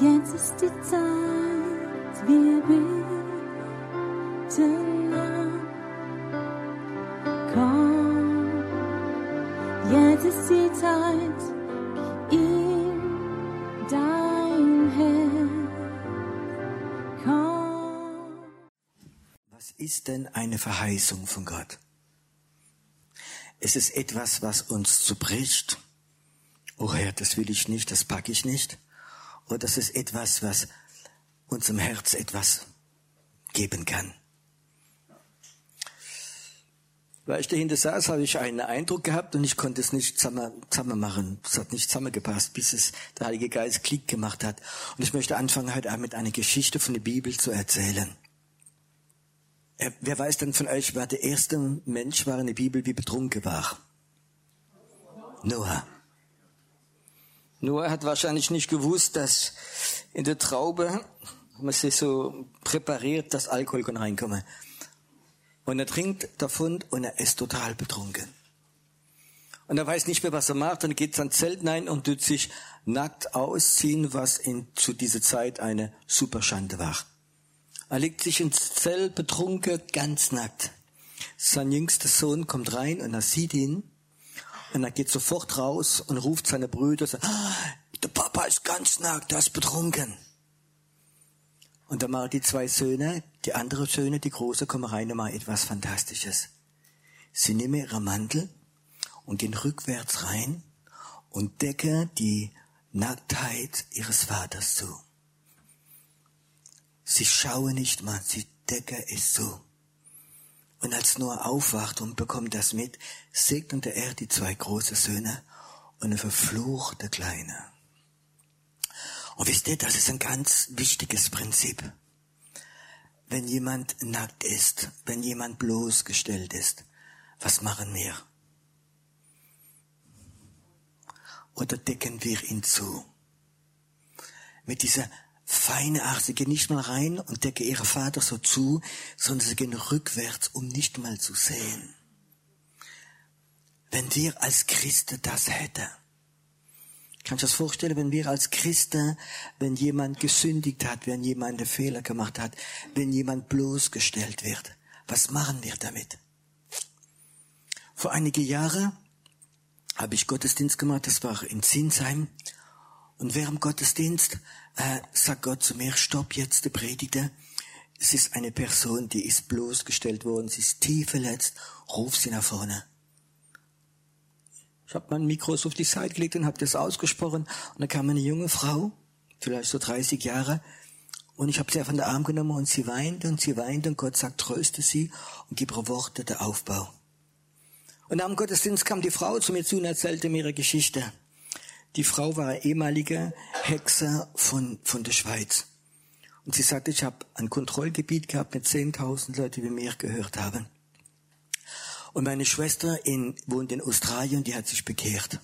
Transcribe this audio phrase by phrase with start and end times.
[0.00, 3.12] Jetzt ist die Zeit, wir beten
[5.12, 5.60] an.
[7.52, 8.62] Komm,
[9.90, 11.40] jetzt ist die Zeit,
[12.30, 13.00] gib ihm
[13.90, 15.50] dein Herz.
[17.24, 18.44] Komm.
[19.50, 21.78] Was ist denn eine Verheißung von Gott?
[23.58, 25.78] Es ist etwas, was uns zubricht.
[26.80, 28.78] Oh Herr, das will ich nicht, das packe ich nicht.
[29.48, 30.66] Oder das ist etwas, was
[31.46, 32.66] unserem Herz etwas
[33.52, 34.14] geben kann.
[37.26, 40.52] Weil ich dahinter saß, habe ich einen Eindruck gehabt und ich konnte es nicht zusammen,
[40.70, 41.38] zusammen machen.
[41.44, 44.62] Es hat nicht zusammengepasst, bis es der Heilige Geist Klick gemacht hat.
[44.96, 48.16] Und ich möchte anfangen, heute Abend mit einer Geschichte von der Bibel zu erzählen.
[49.76, 52.94] Äh, Wer weiß denn von euch, wer der erste Mensch war in der Bibel, wie
[52.94, 53.78] betrunken war?
[55.42, 55.86] Noah.
[57.60, 59.52] Noah hat wahrscheinlich nicht gewusst, dass
[60.14, 61.04] in der Traube
[61.58, 64.42] man sich so präpariert, dass Alkohol kann reinkommen.
[65.66, 68.26] Und er trinkt davon und er ist total betrunken.
[69.66, 72.22] Und er weiß nicht mehr, was er macht, dann geht sein Zelt rein und tut
[72.22, 72.50] sich
[72.86, 76.96] nackt ausziehen, was in, zu dieser Zeit eine Superschande war.
[77.88, 80.72] Er legt sich ins Zelt betrunken, ganz nackt.
[81.36, 83.89] Sein jüngster Sohn kommt rein und er sieht ihn
[84.72, 87.56] und er geht sofort raus und ruft seine Brüder, sagt, ah,
[88.02, 90.16] der Papa ist ganz nackt, er ist betrunken.
[91.88, 95.34] Und dann machen die zwei Söhne, die anderen Söhne, die große, kommen rein und machen
[95.34, 96.50] etwas Fantastisches.
[97.32, 98.48] Sie nehmen ihre Mantel
[99.24, 100.62] und gehen rückwärts rein
[101.30, 102.52] und decken die
[102.92, 104.86] Nacktheit ihres Vaters zu.
[107.04, 109.60] Sie schauen nicht mal, sie decken es zu.
[110.80, 112.98] Und als Noah aufwacht und bekommt das mit,
[113.32, 115.42] segnete er die zwei großen Söhne
[116.00, 117.70] und er verflucht der Kleine.
[119.36, 121.82] Und wisst ihr, das ist ein ganz wichtiges Prinzip.
[123.28, 126.84] Wenn jemand nackt ist, wenn jemand bloßgestellt ist,
[127.38, 128.14] was machen wir?
[131.54, 133.04] Oder decken wir ihn zu?
[134.64, 135.08] Mit dieser
[135.50, 138.80] feine Art, sie gehen nicht mal rein und decken ihre Vater so zu,
[139.16, 141.94] sondern sie gehen rückwärts, um nicht mal zu sehen.
[143.90, 145.88] Wenn wir als Christen das hätten,
[147.22, 149.16] Kannst du das vorstellen, wenn wir als Christen,
[149.58, 152.56] wenn jemand gesündigt hat, wenn jemand einen Fehler gemacht hat,
[152.94, 154.74] wenn jemand bloßgestellt wird,
[155.06, 156.18] was machen wir damit?
[157.94, 158.92] Vor einige Jahre
[159.96, 162.28] habe ich Gottesdienst gemacht, das war in Zinsheim.
[163.18, 164.38] Und während Gottesdienst
[164.76, 167.30] äh, sagt Gott zu mir, stopp jetzt, der Prediger.
[167.98, 171.54] Es ist eine Person, die ist bloßgestellt worden, sie ist tief verletzt,
[171.88, 172.84] ruf sie nach vorne.
[174.86, 177.42] Ich habe mein Mikro auf die Seite gelegt und habe das ausgesprochen.
[177.74, 178.90] Und da kam eine junge Frau,
[179.40, 180.60] vielleicht so 30 Jahre,
[181.40, 183.96] und ich habe sie auf den Arm genommen und sie weinte und sie weinte und
[183.96, 185.10] Gott sagt, tröste sie
[185.48, 186.92] und gib ihr Worte der Aufbau.
[188.10, 191.02] Und dem Gottesdienst kam die Frau zu mir zu und erzählte mir ihre Geschichte.
[191.96, 195.66] Die Frau war eine ehemalige Hexe von, von der Schweiz.
[196.44, 200.66] Und sie sagte, ich habe ein Kontrollgebiet gehabt mit 10.000 Leuten, die mir gehört haben.
[202.12, 205.40] Und meine Schwester in, wohnt in Australien, die hat sich bekehrt.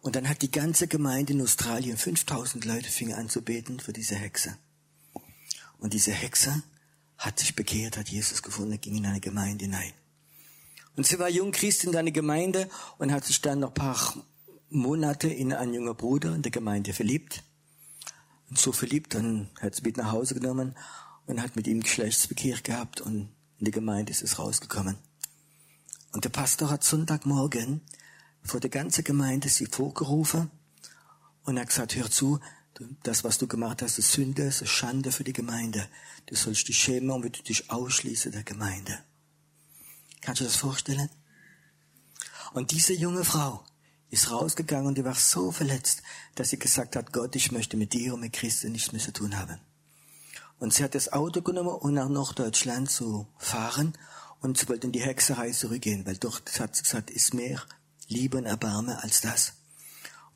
[0.00, 3.92] Und dann hat die ganze Gemeinde in Australien, 5000 Leute fingen an zu beten für
[3.92, 4.56] diese Hexe.
[5.78, 6.62] Und diese Hexe
[7.16, 9.92] hat sich bekehrt, hat Jesus gefunden, ging in eine Gemeinde hinein.
[10.96, 14.14] Und sie war jung Christ in einer Gemeinde und hat sich dann noch paar
[14.74, 17.42] Monate in einen jungen Bruder in der Gemeinde verliebt.
[18.50, 20.74] Und so verliebt, dann hat sie mit nach Hause genommen
[21.26, 24.96] und hat mit ihm Geschlechtsverkehr gehabt und in der Gemeinde ist es rausgekommen.
[26.12, 27.80] Und der Pastor hat Sonntagmorgen
[28.42, 30.50] vor der ganzen Gemeinde sie vorgerufen
[31.44, 32.40] und hat gesagt, hör zu,
[33.04, 35.88] das, was du gemacht hast, ist Sünde, ist Schande für die Gemeinde.
[36.26, 38.98] Du sollst dich schämen und du dich ausschließen der Gemeinde.
[40.20, 41.08] Kannst du das vorstellen?
[42.52, 43.64] Und diese junge Frau
[44.14, 46.02] ist rausgegangen und die war so verletzt,
[46.34, 49.12] dass sie gesagt hat, Gott, ich möchte mit dir und mit Christen nichts mehr zu
[49.12, 49.60] tun haben.
[50.58, 53.92] Und sie hat das Auto genommen, um nach Norddeutschland zu fahren
[54.40, 57.62] und sie wollte in die Hexerei zurückgehen, weil dort hat sie gesagt, ist mehr
[58.08, 59.54] Liebe und Erbarme als das.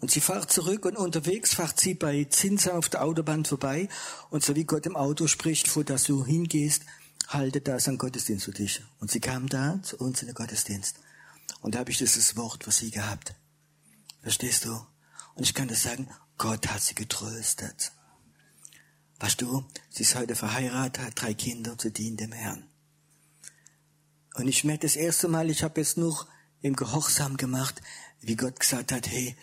[0.00, 3.88] Und sie fährt zurück und unterwegs fährt sie bei Zinsa auf der Autobahn vorbei
[4.30, 6.82] und so wie Gott im Auto spricht, vor dass du hingehst,
[7.28, 8.82] halte da ein Gottesdienst für dich.
[9.00, 10.96] Und sie kam da zu uns in den Gottesdienst.
[11.60, 13.34] Und da habe ich dieses Wort für sie gehabt.
[14.22, 14.72] Verstehst du?
[15.34, 17.92] Und ich kann das sagen, Gott hat sie getröstet.
[19.20, 22.68] Weißt du, sie ist heute verheiratet, hat drei Kinder, sie dient dem Herrn.
[24.34, 26.26] Und ich merke das erste Mal, ich habe jetzt nur
[26.62, 27.80] im Gehorsam gemacht,
[28.20, 29.36] wie Gott gesagt hat, hey,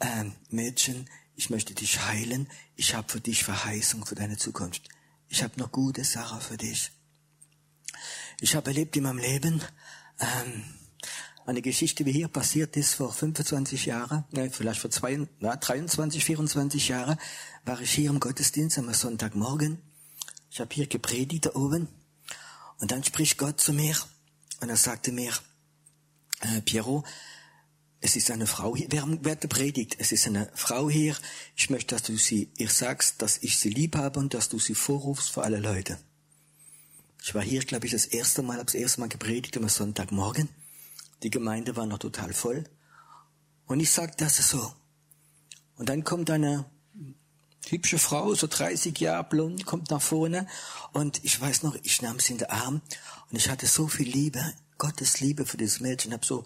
[0.00, 4.88] ähm, Mädchen, ich möchte dich heilen, ich habe für dich Verheißung für deine Zukunft.
[5.28, 6.92] Ich habe noch gute Sache für dich.
[8.40, 9.62] Ich habe erlebt in meinem Leben
[10.20, 10.64] ähm,
[11.46, 16.24] eine Geschichte, wie hier passiert ist vor 25 Jahren, ne, vielleicht vor zwei, na, 23,
[16.24, 17.18] 24 Jahren,
[17.64, 19.78] war ich hier im Gottesdienst am Sonntagmorgen.
[20.50, 21.88] Ich habe hier gepredigt da oben
[22.78, 23.96] und dann spricht Gott zu mir
[24.60, 25.32] und er sagte mir,
[26.40, 27.04] äh, Piero,
[28.00, 31.16] es ist eine Frau hier, wer, wer predigt, es ist eine Frau hier,
[31.54, 34.58] ich möchte, dass du sie, ihr sagst, dass ich sie lieb habe und dass du
[34.58, 35.98] sie vorrufst für alle Leute.
[37.22, 40.48] Ich war hier, glaube ich, das erste Mal, habe das erste Mal gepredigt am Sonntagmorgen.
[41.22, 42.64] Die Gemeinde war noch total voll.
[43.66, 44.72] Und ich sagte, das ist so.
[45.76, 46.64] Und dann kommt eine
[47.68, 50.46] hübsche Frau, so 30 Jahre blond, kommt nach vorne.
[50.92, 52.80] Und ich weiß noch, ich nahm sie in den Arm
[53.30, 54.42] und ich hatte so viel Liebe,
[54.78, 56.44] Gottes Liebe für dieses Mädchen, habe so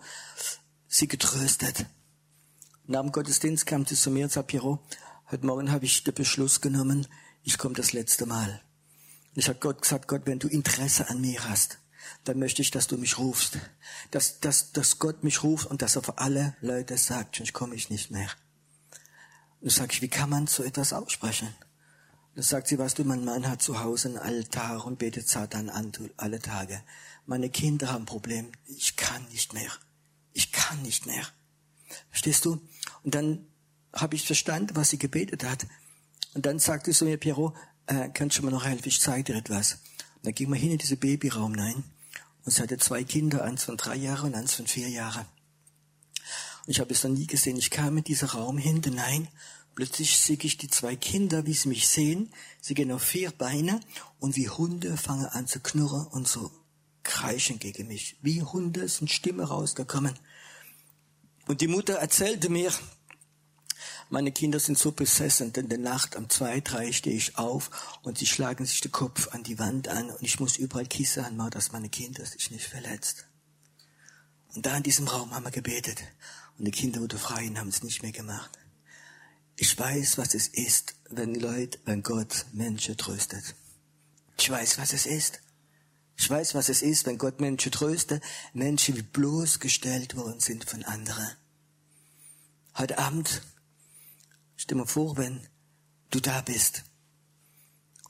[0.88, 1.86] sie getröstet.
[2.86, 4.80] Nach dem Gottesdienst kam sie zu mir und sagte, Piero,
[5.30, 7.06] heute Morgen habe ich den Beschluss genommen,
[7.42, 8.62] ich komme das letzte Mal.
[9.34, 11.78] Ich habe Gott gesagt, Gott, wenn du Interesse an mir hast,
[12.24, 13.58] dann möchte ich, dass du mich rufst.
[14.10, 17.74] Dass, dass, dass Gott mich ruft und dass er für alle Leute sagt, sonst komme
[17.74, 18.30] ich nicht mehr.
[19.60, 21.54] Und sage ich, wie kann man so etwas aussprechen?
[22.34, 25.68] Dann sagt sie, weißt du, mein Mann hat zu Hause einen Altar und betet Satan
[25.68, 26.82] an alle Tage.
[27.26, 28.52] Meine Kinder haben ein Problem.
[28.66, 29.70] Ich kann nicht mehr.
[30.32, 31.26] Ich kann nicht mehr.
[32.08, 32.60] Verstehst du?
[33.02, 33.46] Und dann
[33.92, 35.66] habe ich verstanden, was sie gebetet hat.
[36.34, 37.54] Und dann sagte sie mir, Piero,
[37.86, 38.88] äh, kannst du mir noch helfen?
[38.88, 39.74] Ich zeige dir etwas.
[40.16, 41.84] Und dann ging wir hin in diesen Babyraum rein.
[42.50, 45.24] Und sie hatte zwei Kinder, eins von drei Jahren und eins von vier Jahren.
[46.66, 47.56] Und ich habe es noch nie gesehen.
[47.56, 49.28] Ich kam in diesen Raum hinein.
[49.76, 52.32] Plötzlich sehe ich die zwei Kinder, wie sie mich sehen.
[52.60, 53.78] Sie gehen auf vier Beine
[54.18, 56.50] und wie Hunde fangen an zu knurren und so
[57.04, 58.16] kreischen gegen mich.
[58.20, 60.18] Wie Hunde sind Stimme rausgekommen.
[61.46, 62.72] Und die Mutter erzählte mir,
[64.10, 67.98] meine Kinder sind so besessen, denn in der Nacht um zwei, drei stehe ich auf
[68.02, 71.24] und sie schlagen sich den Kopf an die Wand an und ich muss überall Kissen
[71.24, 73.26] anmachen, dass meine Kinder sich nicht verletzt.
[74.54, 76.02] Und da in diesem Raum haben wir gebetet
[76.58, 78.50] und die Kinder wurden frei und haben es nicht mehr gemacht.
[79.56, 83.54] Ich weiß, was es ist, wenn Leute, wenn Gott Menschen tröstet.
[84.38, 85.40] Ich weiß, was es ist.
[86.16, 88.22] Ich weiß, was es ist, wenn Gott Menschen tröstet,
[88.54, 91.30] Menschen, die bloßgestellt worden sind von anderen.
[92.76, 93.42] Heute Abend
[94.62, 95.40] Stell dir vor, wenn
[96.10, 96.84] du da bist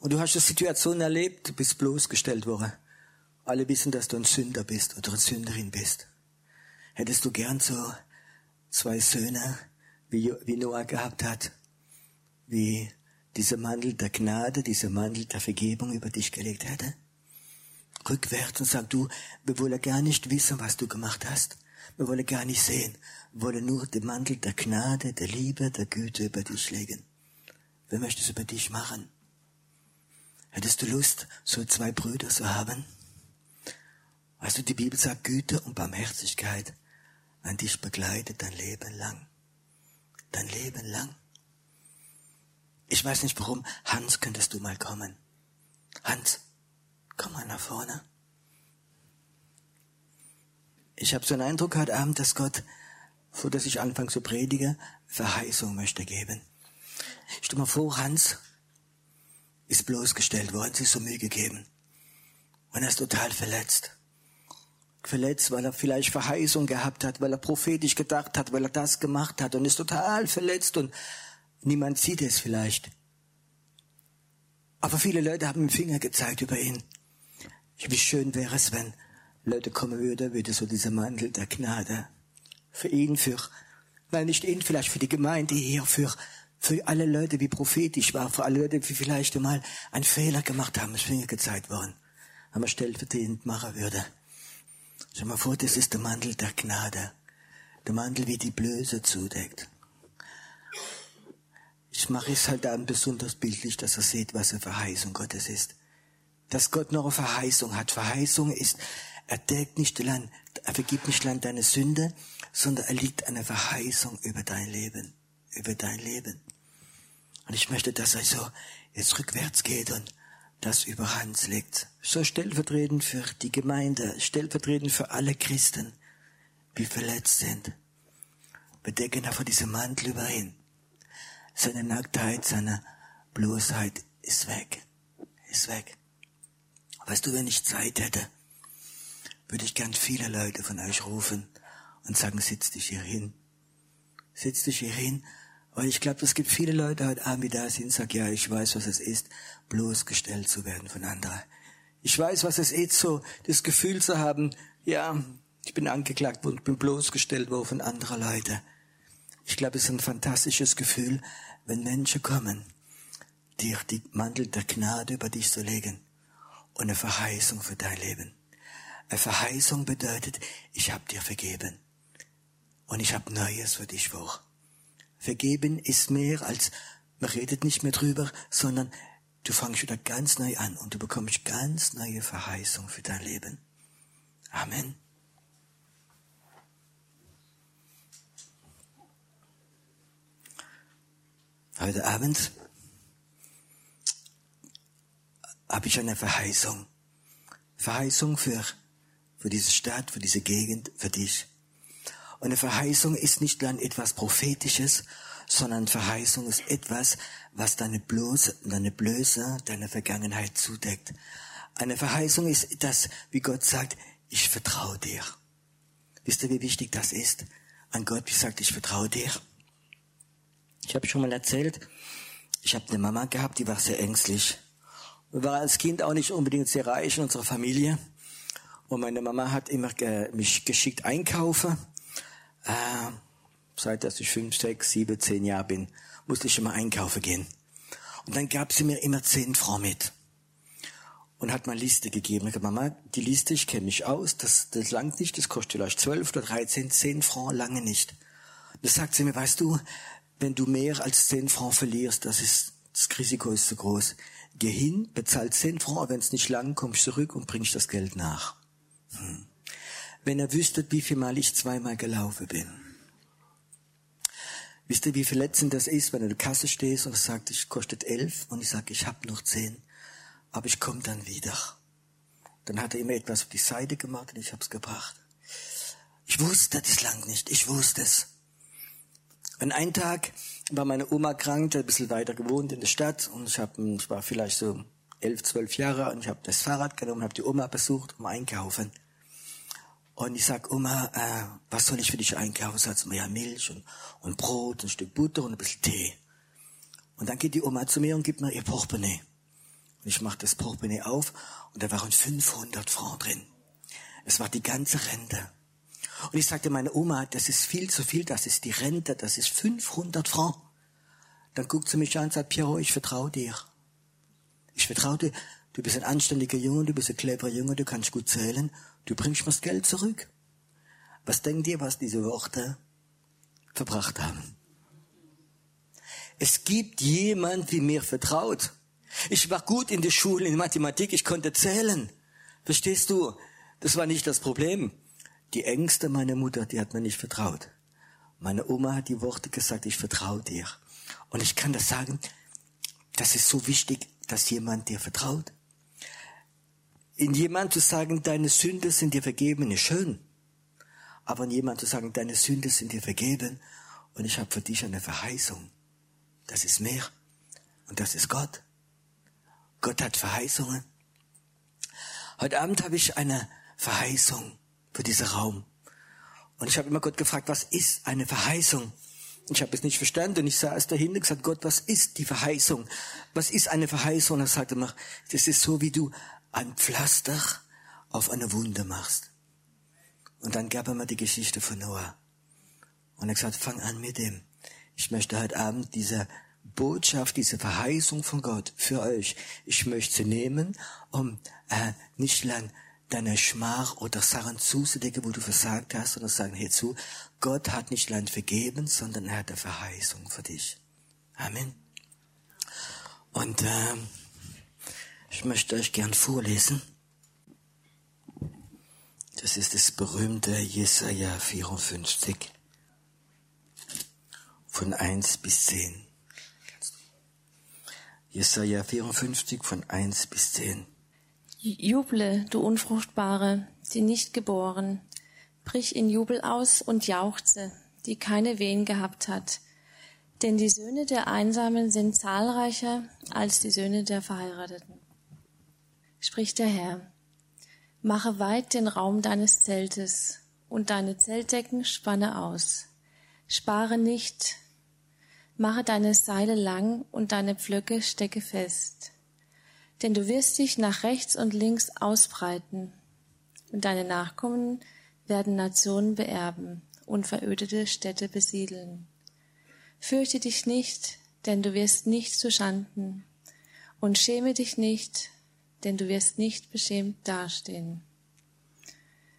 [0.01, 2.73] und du hast eine Situation erlebt, du bist bloßgestellt worden.
[3.45, 6.09] Alle wissen, dass du ein Sünder bist oder eine Sünderin bist.
[6.95, 7.77] Hättest du gern so
[8.69, 9.61] zwei Söhne,
[10.09, 11.53] wie, Noah gehabt hat,
[12.49, 12.91] wie
[13.37, 16.95] dieser Mantel der Gnade, dieser Mantel der Vergebung über dich gelegt hätte?
[18.09, 19.07] Rückwärts und sag du,
[19.45, 21.59] wir wollen gar nicht wissen, was du gemacht hast.
[21.97, 22.97] Wir wollen gar nicht sehen.
[23.33, 27.03] Wir wollen nur den Mantel der Gnade, der Liebe, der Güte über dich legen.
[27.89, 29.09] Wer möchte es über dich machen?
[30.51, 32.85] Hättest du Lust, so zwei Brüder zu haben?
[34.41, 36.75] Weißt du, die Bibel sagt, Güte und Barmherzigkeit
[37.43, 39.27] an dich begleitet dein Leben lang.
[40.33, 41.15] Dein Leben lang.
[42.89, 43.65] Ich weiß nicht warum.
[43.85, 45.17] Hans, könntest du mal kommen?
[46.05, 46.41] Hans,
[47.17, 48.03] komm mal nach vorne.
[51.03, 52.63] Ich habe so einen Eindruck heute Abend, dass Gott,
[53.33, 56.43] vor dass ich anfange zu predigen, Verheißung möchte geben.
[57.41, 58.37] Stell mal vor, Hans
[59.67, 61.65] ist bloßgestellt worden, sich so Mühe gegeben.
[62.73, 63.97] Und er ist total verletzt.
[65.03, 69.01] Verletzt, weil er vielleicht Verheißung gehabt hat, weil er prophetisch gedacht hat, weil er das
[69.01, 70.93] gemacht hat und ist total verletzt und
[71.63, 72.91] niemand sieht es vielleicht.
[74.83, 76.83] Aber viele Leute haben den Finger gezeigt über ihn.
[77.79, 78.93] Wie schön wäre es, wenn
[79.45, 82.07] Leute kommen würde, würde so dieser Mantel der Gnade
[82.71, 83.37] für ihn, für,
[84.11, 86.15] nein, nicht ihn, vielleicht für die Gemeinde hier, für,
[86.59, 90.81] für alle Leute, wie prophetisch war, für alle Leute, die vielleicht einmal einen Fehler gemacht
[90.81, 91.95] haben, es Finger gezeigt worden,
[92.53, 94.05] aber stellvertretend machen würde.
[95.15, 97.13] Schau mal vor, das ist der Mantel der Gnade.
[97.87, 99.69] Der Mantel, wie die Blöße zudeckt.
[101.91, 105.75] Ich mache es halt dann besonders bildlich, dass er sieht, was eine Verheißung Gottes ist.
[106.51, 107.91] Dass Gott noch eine Verheißung hat.
[107.91, 108.77] Verheißung ist,
[109.31, 110.29] er deckt nicht allein,
[110.65, 112.13] er vergibt nicht allein deine Sünde,
[112.53, 115.15] sondern er liegt eine Verheißung über dein Leben,
[115.53, 116.41] über dein Leben.
[117.47, 118.45] Und ich möchte, dass er so
[118.93, 120.13] jetzt rückwärts geht und
[120.61, 121.87] das über Hans legt.
[122.03, 125.93] So stellvertretend für die Gemeinde, stellvertretend für alle Christen,
[126.77, 127.71] die verletzt sind.
[128.83, 130.57] Bedecken einfach diese Mantel über ihn.
[131.55, 132.83] Seine Nacktheit, seine
[133.33, 134.83] Bloßheit ist weg.
[135.49, 135.97] Ist weg.
[137.07, 138.29] Weißt du, wenn ich Zeit hätte,
[139.51, 141.47] würde ich gern viele Leute von euch rufen
[142.07, 143.35] und sagen, sitz dich hier hin.
[144.33, 145.25] Sitz dich hier hin
[145.73, 148.51] Aber ich glaube, es gibt viele Leute heute Abend, die da sind sagen, ja, ich
[148.51, 149.29] weiß, was es ist,
[149.69, 151.41] bloßgestellt zu werden von anderen.
[152.03, 154.51] Ich weiß, was es ist, so das Gefühl zu haben,
[154.85, 155.23] ja,
[155.65, 158.61] ich bin angeklagt und bin bloßgestellt worden von anderen Leuten.
[159.45, 161.21] Ich glaube, es ist ein fantastisches Gefühl,
[161.67, 162.65] wenn Menschen kommen,
[163.61, 166.01] dir die Mantel der Gnade über dich zu legen
[166.75, 168.40] und eine Verheißung für dein Leben.
[169.11, 170.39] Eine Verheißung bedeutet,
[170.73, 171.77] ich habe dir vergeben
[172.87, 174.41] und ich habe Neues für dich vor.
[175.19, 176.71] Vergeben ist mehr als,
[177.19, 178.93] man redet nicht mehr drüber, sondern
[179.43, 183.59] du fängst wieder ganz neu an und du bekommst ganz neue Verheißung für dein Leben.
[184.53, 184.95] Amen.
[191.81, 192.53] Heute Abend
[195.69, 196.87] habe ich eine Verheißung.
[197.77, 198.65] Verheißung für,
[199.41, 201.47] für diese Stadt, für diese Gegend, für dich.
[202.39, 205.05] Und eine Verheißung ist nicht dann etwas Prophetisches,
[205.49, 207.19] sondern Verheißung ist etwas,
[207.53, 211.13] was deine Blöße, deine Blöße, deine Vergangenheit zudeckt.
[211.75, 213.97] Eine Verheißung ist das, wie Gott sagt,
[214.29, 215.23] ich vertraue dir.
[216.25, 217.47] Wisst ihr, wie wichtig das ist?
[217.91, 219.31] An Gott, wie sagt, ich vertraue dir.
[220.87, 221.81] Ich habe schon mal erzählt,
[222.63, 224.59] ich habe eine Mama gehabt, die war sehr ängstlich.
[225.33, 227.99] Wir waren als Kind auch nicht unbedingt sehr reich in unserer Familie.
[228.91, 231.79] Und meine Mama hat immer ge mich geschickt einkaufen.
[232.65, 232.73] Äh,
[233.77, 235.89] seit dass ich fünf, sechs, sieben, zehn Jahre bin,
[236.27, 237.47] musste ich immer einkaufen gehen.
[238.27, 240.13] Und dann gab sie mir immer zehn Francs mit.
[241.39, 242.49] Und hat mir Liste gegeben.
[242.49, 245.75] Ich gesagt, Mama, die Liste, ich kenne mich aus, das, das langt nicht, das kostet
[245.75, 248.17] vielleicht zwölf oder dreizehn, zehn Francs lange nicht.
[248.83, 249.79] Das sagt sie mir, weißt du,
[250.41, 254.17] wenn du mehr als 10 Francs verlierst, das ist, das Risiko ist zu groß.
[254.59, 258.17] Geh hin, bezahl 10 Francs, wenn es nicht lang, kommst zurück und bringst das Geld
[258.17, 258.60] nach.
[260.25, 262.69] Wenn er wüsste, wie viel Mal ich zweimal gelaufen bin.
[264.87, 267.69] Wisst ihr, wie verletzend das ist, wenn du in der Kasse stehst und sagt, ich
[267.69, 269.81] kostet elf und ich sage, ich habe noch zehn,
[270.51, 271.57] aber ich komme dann wieder.
[272.65, 275.15] Dann hat er immer etwas auf die Seite gemacht und ich habe es gebracht.
[276.27, 278.29] Ich wusste das lang nicht, ich wusste es.
[279.61, 280.33] Und einen Tag
[280.71, 284.11] war meine Oma krank, ein bisschen weiter gewohnt in der Stadt und ich, hab, ich
[284.11, 284.85] war vielleicht so
[285.21, 288.91] elf, zwölf Jahre und ich habe das Fahrrad genommen, habe die Oma besucht, um einkaufen.
[290.15, 292.79] Und ich sag, Oma, äh, was soll ich für dich einkaufen?
[292.79, 293.85] Sagt mir ja Milch und,
[294.21, 296.15] und Brot, ein Stück Butter und ein bisschen Tee.
[297.17, 299.23] Und dann geht die Oma zu mir und gibt mir ihr Portemonnaie.
[300.03, 301.33] Und ich mache das Portemonnaie auf
[301.73, 303.47] und da waren 500 Francs drin.
[304.25, 305.51] Es war die ganze Rente.
[306.33, 309.39] Und ich sagte meine Oma, das ist viel zu viel, das ist die Rente, das
[309.39, 310.59] ist 500 Francs.
[311.55, 313.55] Dann guckt sie mich an und sagt, Piero, ich vertraue dir.
[314.81, 315.33] Ich vertraue dir.
[315.75, 318.71] Du bist ein anständiger Junge, du bist ein cleverer Junge, du kannst gut zählen.
[319.05, 320.29] Du bringst mir das Geld zurück.
[321.27, 322.79] Was denkt ihr, was diese Worte
[323.75, 324.57] verbracht haben?
[326.39, 328.73] Es gibt jemand, wie mir vertraut.
[329.29, 332.09] Ich war gut in der Schule, in Mathematik, ich konnte zählen.
[332.65, 333.35] Verstehst du?
[333.81, 334.93] Das war nicht das Problem.
[335.53, 337.69] Die Ängste meiner Mutter, die hat mir nicht vertraut.
[338.39, 340.67] Meine Oma hat die Worte gesagt, ich vertraue dir.
[341.29, 342.19] Und ich kann das sagen,
[343.17, 345.53] das ist so wichtig, dass jemand dir vertraut.
[347.17, 350.21] In jemand zu sagen, deine Sünde sind dir vergeben, ist schön.
[351.25, 353.61] Aber in jemand zu sagen, deine Sünde sind dir vergeben
[354.15, 355.71] und ich habe für dich eine Verheißung.
[356.47, 357.05] Das ist mehr.
[357.89, 358.63] Und das ist Gott.
[359.81, 360.85] Gott hat Verheißungen.
[362.41, 364.59] Heute Abend habe ich eine Verheißung
[364.93, 365.65] für diesen Raum.
[366.59, 368.93] Und ich habe immer Gott gefragt, was ist eine Verheißung?
[369.49, 372.25] Ich habe es nicht verstanden und ich saß dahinter und gesagt, Gott, was ist die
[372.25, 372.87] Verheißung?
[373.35, 374.35] Was ist eine Verheißung?
[374.35, 374.95] Und er sagte mir,
[375.33, 376.11] das ist so, wie du
[376.53, 377.41] ein Pflaster
[378.11, 379.31] auf eine Wunde machst.
[380.41, 382.17] Und dann gab er mir die Geschichte von Noah.
[383.17, 384.43] Und er gesagt, fang an mit dem.
[384.97, 386.29] Ich möchte heute Abend diese
[386.63, 390.77] Botschaft, diese Verheißung von Gott für euch, ich möchte sie nehmen,
[391.11, 392.71] um äh, nicht lang
[393.13, 396.95] deine Schmach oder Sachen zuzudecken, wo du versagt hast, sondern sagen hierzu,
[397.41, 400.79] Gott hat nicht Land vergeben, sondern er hat eine Verheißung für dich.
[401.35, 401.75] Amen.
[403.33, 403.95] Und äh,
[405.31, 406.83] ich möchte euch gern vorlesen.
[409.41, 412.53] Das ist das berühmte Jesaja 54
[414.67, 416.07] von 1 bis 10.
[418.31, 420.87] Jesaja 54 von 1 bis 10.
[421.63, 425.03] Juble, du Unfruchtbare, die nicht geboren.
[425.65, 427.71] Brich in Jubel aus und jauchze,
[428.07, 429.61] die keine Wehen gehabt hat.
[430.41, 434.95] Denn die Söhne der Einsamen sind zahlreicher als die Söhne der Verheirateten.
[436.19, 437.13] Spricht der Herr.
[438.01, 440.39] Mache weit den Raum deines Zeltes
[440.71, 442.87] und deine Zeltdecken spanne aus.
[443.49, 444.57] Spare nicht,
[445.59, 449.13] Mache deine Seile lang und deine Pflöcke stecke fest.
[450.03, 452.93] Denn du wirst dich nach rechts und links ausbreiten,
[453.73, 454.81] und deine Nachkommen
[455.27, 459.07] werden Nationen beerben und verödete Städte besiedeln.
[460.01, 463.25] Fürchte dich nicht, denn du wirst nicht zu Schanden,
[464.01, 465.31] und schäme dich nicht,
[465.85, 468.03] denn du wirst nicht beschämt dastehen,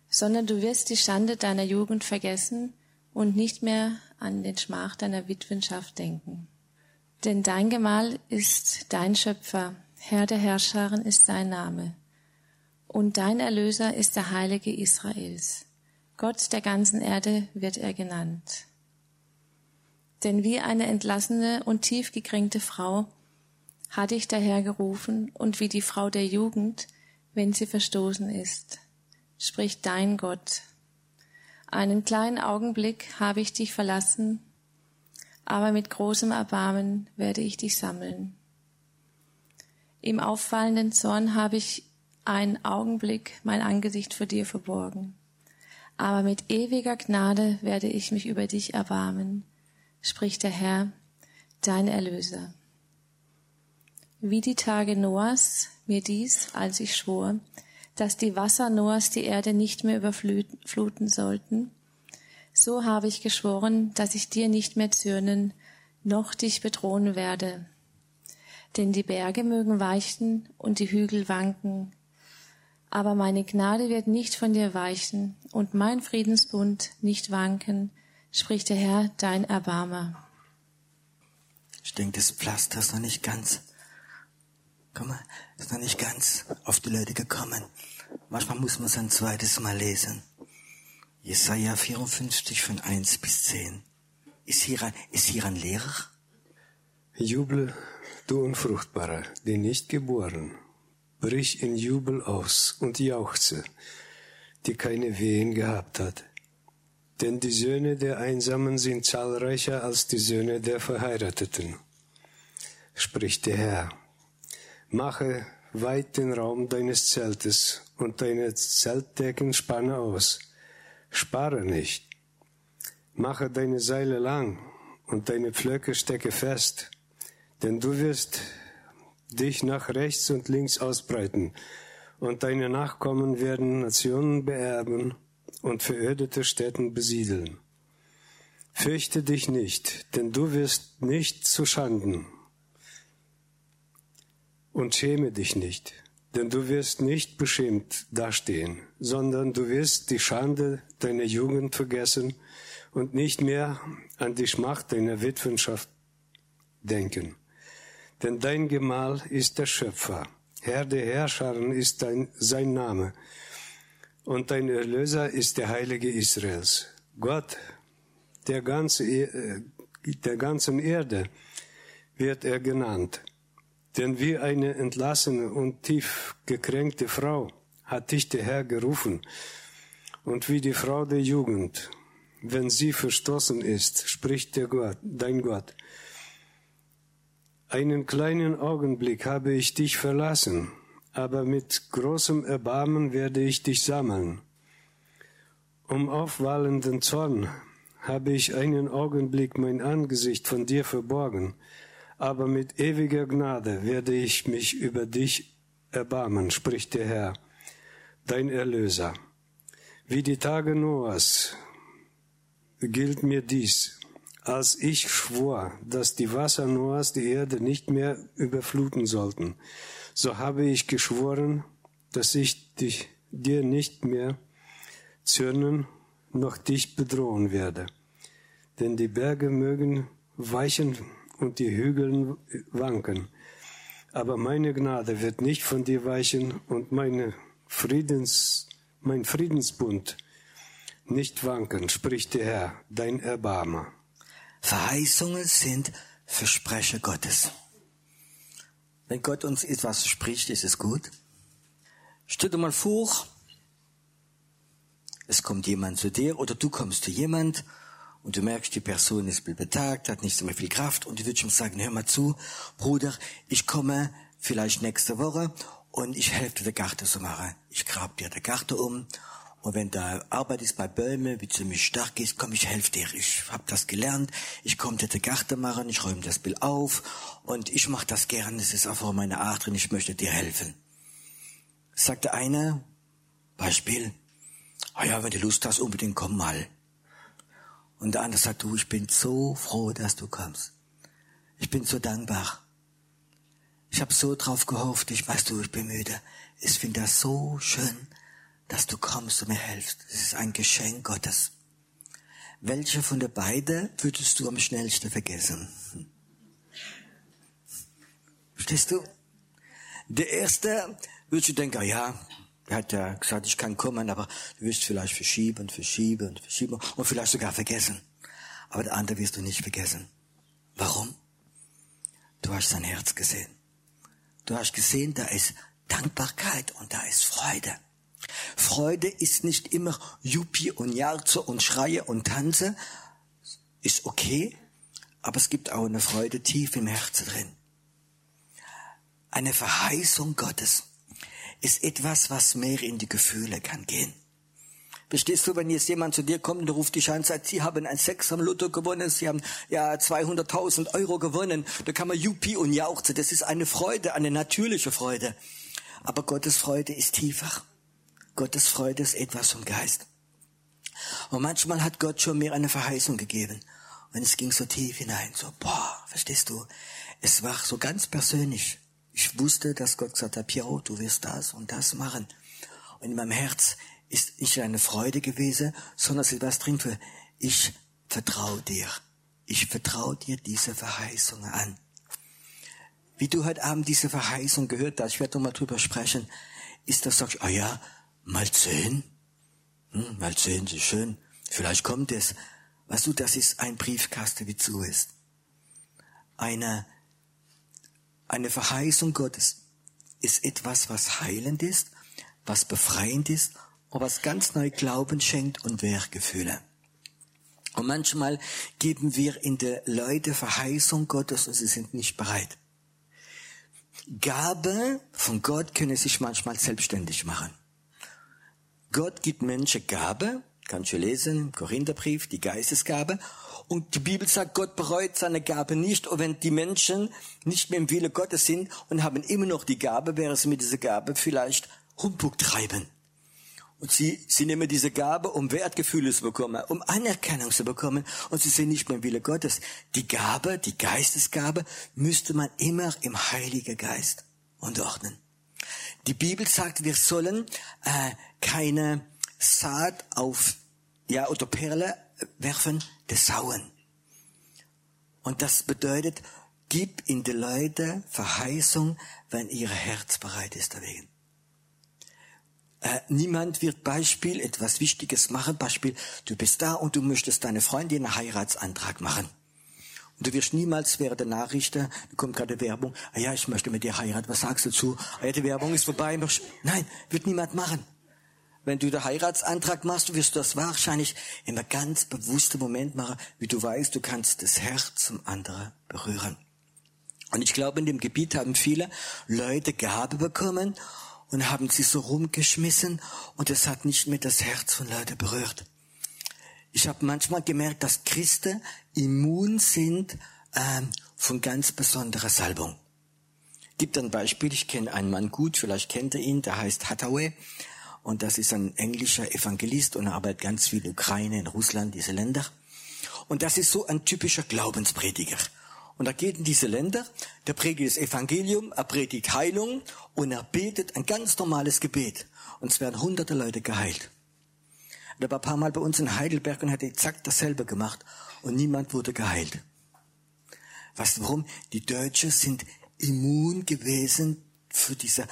[0.10, 2.74] sondern du wirst die Schande deiner Jugend vergessen
[3.14, 6.48] und nicht mehr an den Schmach deiner Witwenschaft denken.
[7.24, 11.96] Denn dein Gemahl ist dein Schöpfer, Herr der Herrscharen ist sein Name,
[12.88, 15.68] und dein Erlöser ist der Heilige Israels.
[16.18, 18.66] Gott der ganzen Erde wird er genannt.
[20.24, 23.08] Denn wie eine entlassene und tief gekränkte Frau
[23.90, 26.88] hat dich daher gerufen und wie die Frau der Jugend,
[27.34, 28.80] wenn sie verstoßen ist,
[29.38, 30.64] spricht dein Gott.
[31.68, 34.42] Einen kleinen Augenblick habe ich dich verlassen,
[35.46, 38.36] aber mit großem Erbarmen werde ich dich sammeln.
[40.02, 41.84] Im auffallenden Zorn habe ich
[42.26, 45.16] einen Augenblick mein Angesicht vor dir verborgen,
[45.98, 49.44] aber mit ewiger Gnade werde ich mich über dich erbarmen,
[50.02, 50.92] spricht der Herr,
[51.62, 52.54] dein Erlöser
[54.22, 57.40] wie die Tage Noahs mir dies, als ich schwor,
[57.96, 61.72] dass die Wasser Noahs die Erde nicht mehr überfluten sollten,
[62.54, 65.54] so habe ich geschworen, dass ich dir nicht mehr zürnen,
[66.04, 67.66] noch dich bedrohen werde.
[68.78, 71.92] Denn die Berge mögen weichen und die Hügel wanken,
[72.90, 77.92] aber meine Gnade wird nicht von dir weichen und mein Friedensbund nicht wanken,
[78.32, 80.28] spricht der Herr, dein Erbarmer.
[81.84, 83.62] Ich denke, das Pflaster ist noch nicht ganz
[84.94, 85.20] Komm mal,
[85.58, 87.64] ist noch nicht ganz auf die Leute gekommen.
[88.30, 90.22] Manchmal muss man es ein zweites Mal lesen.
[91.22, 93.84] Jesaja 54 von 1 bis 10.
[94.46, 95.94] Ist hier ein, ist hier ein Lehrer?
[97.16, 97.74] Juble,
[98.32, 100.52] du Unfruchtbarer, die nicht geboren.
[101.20, 103.62] Brich in Jubel aus und jauchze,
[104.66, 106.24] die keine Wehen gehabt hat.
[107.20, 111.76] Denn die Söhne der Einsamen sind zahlreicher als die Söhne der Verheirateten,
[112.94, 113.90] spricht der Herr.
[114.88, 120.40] Mache weit den Raum deines Zeltes und deine Zeltdecken spanne aus.
[121.10, 122.08] Spare nicht.
[123.14, 124.58] Mache deine Seile lang
[125.06, 126.92] und deine Pflöcke stecke fest,
[127.64, 128.42] denn du wirst
[129.30, 131.54] dich nach rechts und links ausbreiten,
[132.20, 135.16] und deine Nachkommen werden Nationen beerben
[135.64, 137.58] und verödete Städten besiedeln.
[138.74, 142.28] Fürchte dich nicht, denn du wirst nicht zu Schanden
[144.72, 145.94] und schäme dich nicht,
[146.36, 152.36] denn du wirst nicht beschämt dastehen, sondern du wirst die Schande deiner Jugend vergessen
[152.92, 153.82] und nicht mehr
[154.18, 155.90] an die Schmach deiner Witwenschaft
[156.84, 157.36] denken.
[158.24, 160.28] Denn dein Gemahl ist der Schöpfer,
[160.62, 163.14] Herr der Herrscharen ist dein, sein Name,
[164.24, 166.88] und dein Erlöser ist der Heilige Israels.
[167.20, 167.58] Gott
[168.48, 169.62] der, ganze, äh,
[170.06, 171.26] der ganzen Erde
[172.18, 173.22] wird er genannt.
[173.98, 177.50] Denn wie eine entlassene und tief gekränkte Frau
[177.84, 179.22] hat dich der Herr gerufen.
[180.24, 181.90] Und wie die Frau der Jugend,
[182.42, 185.76] wenn sie verstoßen ist, spricht der Gott, dein Gott.
[187.72, 190.74] Einen kleinen Augenblick habe ich dich verlassen,
[191.14, 194.42] aber mit großem Erbarmen werde ich dich sammeln.
[195.88, 197.48] Um aufwallenden Zorn
[198.02, 201.54] habe ich einen Augenblick mein Angesicht von dir verborgen,
[202.18, 205.56] aber mit ewiger Gnade werde ich mich über dich
[205.92, 207.34] erbarmen, spricht der Herr,
[208.28, 209.14] dein Erlöser.
[210.08, 211.56] Wie die Tage Noahs
[212.82, 214.01] gilt mir dies,
[214.42, 219.56] als ich schwor, dass die Wasser Noahs die Erde nicht mehr überfluten sollten,
[220.14, 221.64] so habe ich geschworen,
[222.12, 224.38] dass ich dich, dir nicht mehr
[225.24, 225.88] zürnen
[226.34, 227.86] noch dich bedrohen werde.
[228.80, 230.98] Denn die Berge mögen weichen
[231.38, 232.38] und die Hügel
[232.72, 233.28] wanken.
[234.12, 237.34] Aber meine Gnade wird nicht von dir weichen und meine
[237.68, 238.68] Friedens,
[239.02, 240.18] mein Friedensbund
[241.06, 243.94] nicht wanken, spricht der Herr, dein Erbarmer.
[244.62, 245.92] Verheißungen sind
[246.26, 247.52] Versprecher Gottes.
[249.08, 251.12] Wenn Gott uns etwas spricht, ist es gut.
[252.28, 253.10] Stell dir mal vor,
[255.28, 257.66] es kommt jemand zu dir oder du kommst zu jemand
[258.24, 261.44] und du merkst, die Person ist betagt, hat nicht so viel Kraft und du würdest
[261.44, 262.36] ihm sagen, hör mal zu,
[262.78, 263.14] Bruder,
[263.48, 265.52] ich komme vielleicht nächste Woche
[265.92, 267.56] und ich helfe dir, den Garten zu machen.
[267.70, 269.08] Ich grab dir den Garten um
[269.62, 273.08] Und wenn da Arbeit ist bei Bäumen, wie ziemlich stark ist, komm, ich helfe dir.
[273.14, 274.32] Ich hab das gelernt.
[274.64, 278.28] Ich komme dir die Garten machen, ich räume das Bild auf und ich mache das
[278.28, 278.58] gern.
[278.60, 280.74] Es ist einfach meine Art drin, ich möchte dir helfen.
[281.94, 282.84] Sagte einer,
[283.56, 284.12] Beispiel,
[284.96, 286.68] ah ja, wenn du Lust hast, unbedingt komm mal.
[288.00, 290.74] Und der andere sagt, du, ich bin so froh, dass du kommst.
[291.60, 292.66] Ich bin so dankbar.
[293.92, 296.20] Ich habe so drauf gehofft, ich weißt du, ich bin müde.
[296.60, 298.08] Ich finde das so schön,
[298.72, 300.06] dass du kommst und mir hilfst.
[300.08, 301.52] Es ist ein Geschenk Gottes.
[302.62, 305.68] Welche von den beiden würdest du am schnellsten vergessen?
[308.54, 309.04] Verstehst du?
[310.08, 310.98] Der erste
[311.30, 312.18] würdest du denken, ja,
[312.68, 316.40] er hat ja gesagt, ich kann kommen, aber du wirst vielleicht verschieben und verschieben und
[316.40, 318.00] verschieben und vielleicht sogar vergessen.
[318.70, 320.08] Aber der andere wirst du nicht vergessen.
[320.76, 321.14] Warum?
[322.42, 323.54] Du hast sein Herz gesehen.
[324.46, 325.56] Du hast gesehen, da ist
[325.90, 327.78] Dankbarkeit und da ist Freude.
[328.56, 332.76] Freude ist nicht immer Juppie und Jarze und Schreie und Tanze.
[333.82, 334.56] Ist okay,
[335.22, 337.56] aber es gibt auch eine Freude tief im Herzen drin.
[339.32, 340.84] Eine Verheißung Gottes
[341.62, 344.14] ist etwas, was mehr in die Gefühle kann gehen.
[345.10, 347.62] Verstehst du, wenn jetzt jemand zu dir kommt und ruft dich an und sagt, Sie
[347.62, 352.18] haben ein Sex am Lotto gewonnen, Sie haben ja 200.000 Euro gewonnen, da kann man
[352.18, 353.16] Juppie und jauchzen.
[353.16, 355.36] Das ist eine Freude, eine natürliche Freude.
[356.04, 357.64] Aber Gottes Freude ist tiefer.
[358.42, 360.08] Gottes Freude ist etwas vom Geist.
[361.30, 363.60] Und manchmal hat Gott schon mir eine Verheißung gegeben.
[364.14, 366.66] Und es ging so tief hinein, so, boah, verstehst du?
[367.22, 368.80] Es war so ganz persönlich.
[369.14, 372.28] Ich wusste, dass Gott gesagt hat, Piero, du wirst das und das machen.
[373.00, 373.78] Und in meinem Herz
[374.10, 376.98] ist nicht eine Freude gewesen, sondern es ist was drin für,
[377.38, 377.74] ich
[378.10, 378.88] vertraue dir.
[379.46, 381.78] Ich vertraue dir diese Verheißung an.
[383.20, 386.28] Wie du heute Abend diese Verheißung gehört hast, ich werde noch mal drüber sprechen,
[386.88, 387.80] ist das, sagst ah ja,
[388.24, 389.04] mal sehen,
[389.92, 391.18] hm, mal sehen, so schön,
[391.50, 392.36] vielleicht kommt es.
[392.88, 395.12] Weißt du, das ist ein Briefkasten, wie zu ist.
[396.38, 396.86] Eine,
[398.28, 399.62] eine Verheißung Gottes
[400.22, 401.92] ist etwas, was heilend ist,
[402.46, 403.54] was befreiend ist
[403.90, 406.62] und was ganz neu Glauben schenkt und Werkgefühle.
[407.74, 408.40] Und manchmal
[408.80, 412.58] geben wir in der Leute Verheißung Gottes und sie sind nicht bereit.
[414.20, 417.54] Gabe von Gott können sich manchmal selbstständig machen.
[418.92, 423.20] Gott gibt Menschen Gabe, kannst du lesen im Korintherbrief, die Geistesgabe.
[423.70, 426.08] Und die Bibel sagt, Gott bereut seine Gabe nicht.
[426.08, 427.10] Und wenn die Menschen
[427.46, 430.60] nicht mehr im Wille Gottes sind und haben immer noch die Gabe, wäre sie mit
[430.60, 432.88] dieser Gabe vielleicht Humbug treiben.
[433.80, 438.04] Und sie, sie nehmen diese Gabe, um Wertgefühle zu bekommen, um Anerkennung zu bekommen.
[438.30, 439.62] Und sie sind nicht mehr im Wille Gottes.
[439.96, 441.64] Die Gabe, die Geistesgabe,
[441.96, 444.26] müsste man immer im Heiligen Geist
[444.60, 445.18] unterordnen.
[446.08, 447.46] Die Bibel sagt, wir sollen
[447.84, 448.12] äh,
[448.42, 449.06] keine
[449.38, 450.56] Saat auf
[451.10, 451.96] ja oder Perle
[452.38, 453.72] werfen des Sauen.
[455.24, 456.22] Und das bedeutet,
[456.70, 458.98] gib in die Leute Verheißung,
[459.30, 461.08] wenn ihr Herz bereit ist dagegen.
[462.82, 465.58] Äh, niemand wird Beispiel etwas Wichtiges machen.
[465.58, 469.30] Beispiel, du bist da und du möchtest deine Freundin einen Heiratsantrag machen.
[470.22, 473.84] Du wirst niemals während der Nachrichten, da kommt gerade Werbung, ah ja, ich möchte mit
[473.84, 474.96] dir heiraten, was sagst du dazu?
[475.20, 476.18] Ah ja, die Werbung ist vorbei.
[476.62, 477.84] Nein, wird niemand machen.
[478.64, 483.16] Wenn du den Heiratsantrag machst, wirst du das wahrscheinlich in einem ganz bewussten Moment machen,
[483.40, 486.38] wie du weißt, du kannst das Herz zum anderen berühren.
[487.32, 488.92] Und ich glaube, in dem Gebiet haben viele
[489.26, 490.76] Leute Gabe bekommen
[491.32, 493.02] und haben sie so rumgeschmissen
[493.38, 495.66] und es hat nicht mehr das Herz von Leuten berührt.
[496.72, 498.62] Ich habe manchmal gemerkt, dass Christen
[498.96, 500.18] immun sind
[500.56, 502.76] ähm, von ganz besonderer Salbung.
[503.78, 507.34] Gibt ein Beispiel, ich kenne einen Mann gut, vielleicht kennt ihr ihn, der heißt Hathaway.
[508.04, 511.94] Und das ist ein englischer Evangelist und er arbeitet ganz viel in Ukraine, in Russland,
[511.94, 512.46] diese Länder.
[513.28, 515.38] Und das ist so ein typischer Glaubensprediger.
[515.98, 517.06] Und er geht in diese Länder,
[517.48, 519.84] der predigt das Evangelium, er predigt Heilung
[520.16, 522.26] und er betet ein ganz normales Gebet.
[522.60, 524.10] Und es werden hunderte Leute geheilt.
[525.22, 528.04] Er war ein paar Mal bei uns in Heidelberg und hat exakt dasselbe gemacht
[528.42, 529.60] und niemand wurde geheilt.
[530.96, 531.46] Weißt du warum?
[531.74, 532.66] Die Deutschen sind
[532.98, 535.24] immun gewesen für diese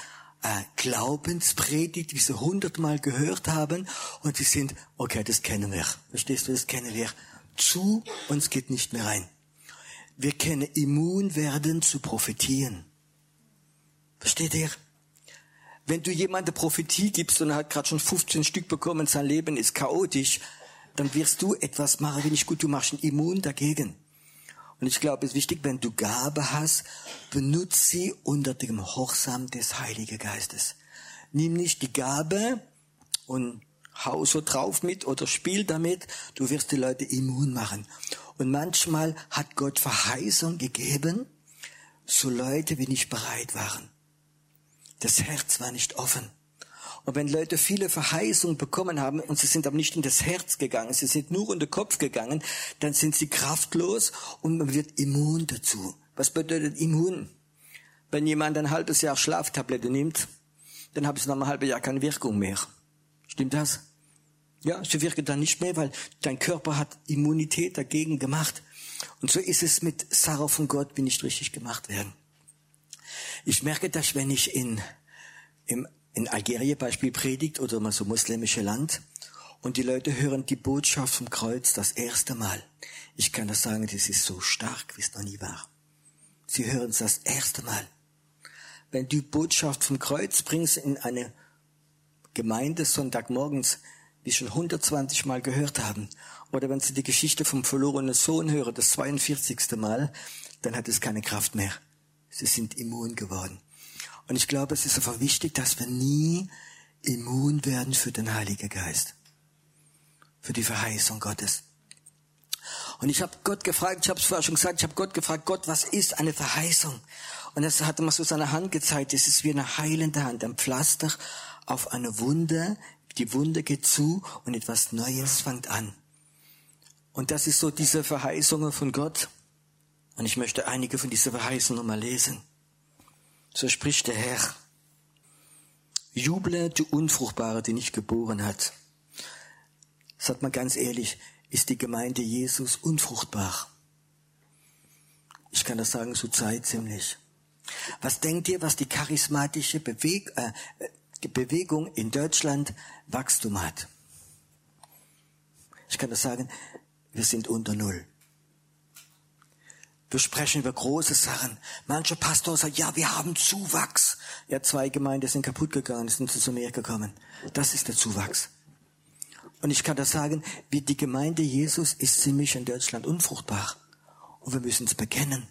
[0.41, 3.87] äh, Glaubenspredigt, wie sie hundertmal gehört haben
[4.21, 5.85] und sie sind, okay, das kennen wir.
[6.09, 7.09] Verstehst du, das kennen wir.
[7.57, 9.27] Zu uns geht nicht mehr rein.
[10.17, 12.85] Wir können immun werden zu profitieren.
[14.19, 14.69] Versteht ihr?
[15.89, 19.57] Wenn du jemandem Prophetie gibst und er hat gerade schon 15 Stück bekommen, sein Leben
[19.57, 20.39] ist chaotisch,
[20.95, 23.95] dann wirst du etwas machen, wenn nicht gut, du machst ihn immun dagegen.
[24.79, 26.83] Und ich glaube, es ist wichtig, wenn du Gabe hast,
[27.31, 30.75] benutze sie unter dem Gehorsam des Heiligen Geistes.
[31.31, 32.61] Nimm nicht die Gabe
[33.25, 33.63] und
[34.05, 37.87] hau so drauf mit oder spiel damit, du wirst die Leute immun machen.
[38.37, 41.25] Und manchmal hat Gott Verheißung gegeben,
[42.05, 43.89] so Leute wie nicht bereit waren.
[44.99, 46.29] Das Herz war nicht offen.
[47.05, 50.57] Und wenn Leute viele Verheißungen bekommen haben und sie sind aber nicht in das Herz
[50.57, 52.43] gegangen, sie sind nur in den Kopf gegangen,
[52.79, 55.95] dann sind sie kraftlos und man wird immun dazu.
[56.15, 57.29] Was bedeutet immun?
[58.11, 60.27] Wenn jemand ein halbes Jahr Schlaftablette nimmt,
[60.93, 62.57] dann hat es nach einem halben Jahr keine Wirkung mehr.
[63.27, 63.81] Stimmt das?
[64.63, 68.61] Ja, sie wirken dann nicht mehr, weil dein Körper hat Immunität dagegen gemacht.
[69.21, 72.13] Und so ist es mit Sarah von Gott, wie nicht richtig gemacht werden.
[73.45, 74.81] Ich merke dass wenn ich in,
[75.65, 79.01] im, in Algerien Beispiel predigt oder mal so muslimische Land
[79.61, 82.63] und die Leute hören die Botschaft vom Kreuz das erste Mal.
[83.15, 85.69] Ich kann das sagen, das ist so stark, wie es noch nie war.
[86.47, 87.85] Sie hören es das erste Mal.
[88.91, 91.33] Wenn du die Botschaft vom Kreuz bringst in eine
[92.33, 93.79] Gemeinde Sonntagmorgens,
[94.23, 96.09] wie schon 120 Mal gehört haben,
[96.51, 99.75] oder wenn sie die Geschichte vom verlorenen Sohn hören, das 42.
[99.77, 100.11] Mal,
[100.61, 101.71] dann hat es keine Kraft mehr.
[102.29, 103.59] Sie sind immun geworden.
[104.27, 106.49] Und ich glaube, es ist einfach wichtig, dass wir nie
[107.01, 109.15] immun werden für den Heiligen Geist,
[110.41, 111.63] für die Verheißung Gottes.
[112.99, 115.45] Und ich habe Gott gefragt, ich habe es vorher schon gesagt, ich habe Gott gefragt,
[115.45, 116.99] Gott, was ist eine Verheißung?
[117.55, 120.55] Und er hat immer so seine Hand gezeigt, es ist wie eine heilende Hand, ein
[120.55, 121.11] Pflaster
[121.65, 122.77] auf eine Wunde,
[123.17, 125.93] die Wunde geht zu und etwas Neues fängt an.
[127.13, 129.29] Und das ist so diese Verheißungen von Gott.
[130.19, 132.41] Und ich möchte einige von diesen Verheißungen nochmal lesen.
[133.53, 134.53] So spricht der Herr.
[136.11, 138.73] Juble, du Unfruchtbare, die nicht geboren hat.
[140.17, 143.69] Sagt mal ganz ehrlich, ist die Gemeinde Jesus unfruchtbar?
[145.51, 147.15] Ich kann das sagen, zur Zeit ziemlich.
[148.01, 150.51] Was denkt ihr, was die charismatische Beweg äh,
[151.29, 152.73] Bewegung in Deutschland
[153.07, 153.87] Wachstum hat?
[155.87, 156.49] Ich kann das sagen,
[157.13, 158.05] wir sind unter Null.
[160.09, 161.57] Wir sprechen über große Sachen.
[161.85, 164.17] Manche Pastor sagen, ja, wir haben Zuwachs.
[164.47, 167.13] Ja, zwei Gemeinden sind kaputt gegangen, sind zu mir gekommen.
[167.53, 168.49] Das ist der Zuwachs.
[169.61, 173.75] Und ich kann das sagen, wie die Gemeinde Jesus ist ziemlich in Deutschland unfruchtbar.
[174.39, 175.47] Und wir müssen es bekennen.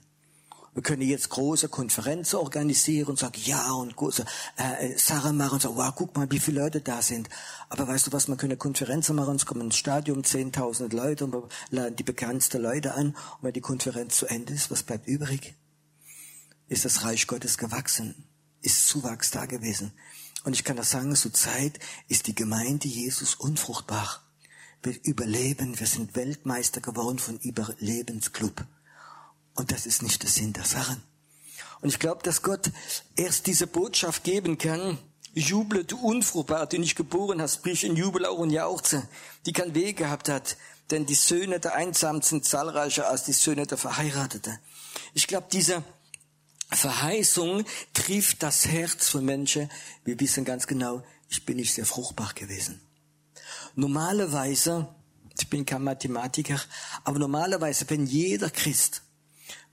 [0.78, 5.62] Wir können jetzt große Konferenzen organisieren und sagen, ja, und große äh, Sachen machen und
[5.62, 7.28] sagen, wow, guck mal, wie viele Leute da sind.
[7.68, 11.32] Aber weißt du was, man könnte Konferenzen machen, es kommen ins Stadion 10.000 Leute und
[11.32, 13.08] wir laden die bekanntsten Leute an.
[13.08, 15.56] Und wenn die Konferenz zu Ende ist, was bleibt übrig?
[16.68, 18.28] Ist das Reich Gottes gewachsen?
[18.62, 19.90] Ist Zuwachs da gewesen?
[20.44, 24.22] Und ich kann das sagen, zur Zeit ist die Gemeinde Jesus unfruchtbar.
[24.84, 28.64] Wir überleben, wir sind Weltmeister geworden von Überlebensclub.
[29.58, 31.02] Und das ist nicht der Sinn der Sachen.
[31.80, 32.70] Und ich glaube, dass Gott
[33.16, 34.98] erst diese Botschaft geben kann,
[35.34, 39.08] Juble, du Unfruchtbar, die nicht geboren hast, brich in Jubel auch und jauchze,
[39.46, 40.56] die kein Weg gehabt hat,
[40.92, 44.60] denn die Söhne der Einsamen sind zahlreicher als die Söhne der Verheirateten.
[45.12, 45.82] Ich glaube, diese
[46.70, 49.68] Verheißung trifft das Herz von Menschen.
[50.04, 52.80] Wir wissen ganz genau, ich bin nicht sehr fruchtbar gewesen.
[53.74, 54.86] Normalerweise,
[55.36, 56.60] ich bin kein Mathematiker,
[57.02, 59.02] aber normalerweise, wenn jeder Christ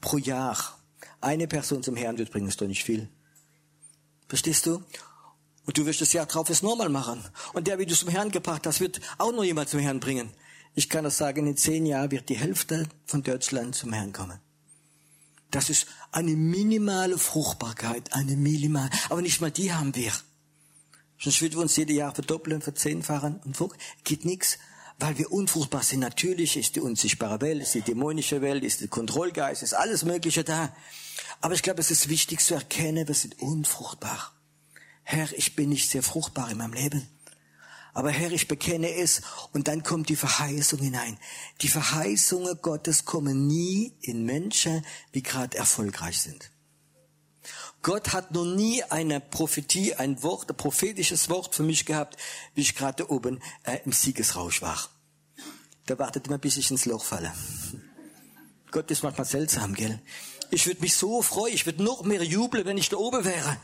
[0.02, 0.58] pro Jahr
[1.22, 3.10] eine Person zum Herrn wird bringen, ist doch nicht viel.
[4.28, 4.84] Verstehst du?
[5.66, 7.24] Und du wirst das Jahr drauf es normal machen.
[7.54, 10.30] Und der, wie du zum Herrn gebracht hast, wird auch noch jemand zum Herrn bringen.
[10.76, 14.40] Ich kann das sagen, in zehn Jahren wird die Hälfte von Deutschland zum Herrn kommen.
[15.50, 20.12] Das ist eine minimale Fruchtbarkeit, eine minimale, aber nicht mal die haben wir.
[21.18, 23.72] Sonst würden wir uns jedes Jahr verdoppeln, verzehnfachen und wo
[24.04, 24.60] geht nichts
[25.00, 26.00] weil wir unfruchtbar sind.
[26.00, 30.44] Natürlich ist die unsichtbare Welt, ist die dämonische Welt, ist der Kontrollgeist, ist alles Mögliche
[30.44, 30.76] da.
[31.42, 34.34] Aber ich glaube, es ist wichtig zu erkennen, wir sind unfruchtbar.
[35.04, 37.08] Herr, ich bin nicht sehr fruchtbar in meinem Leben.
[37.94, 39.22] Aber Herr, ich bekenne es
[39.54, 41.18] und dann kommt die Verheißung hinein.
[41.62, 46.52] Die Verheißungen Gottes kommen nie in Menschen, die gerade erfolgreich sind.
[47.86, 52.18] Gott hat noch nie eine Prophetie, ein Wort, ein prophetisches Wort für mich gehabt,
[52.56, 54.90] wie ich gerade oben äh, im Siegesrausch war.
[55.86, 57.32] Da wartet immer, bis ich ins Loch falle.
[58.72, 60.02] Gott ist manchmal seltsam, gell?
[60.50, 63.58] Ich würde mich so freuen, ich würde noch mehr jubeln, wenn ich da oben wäre.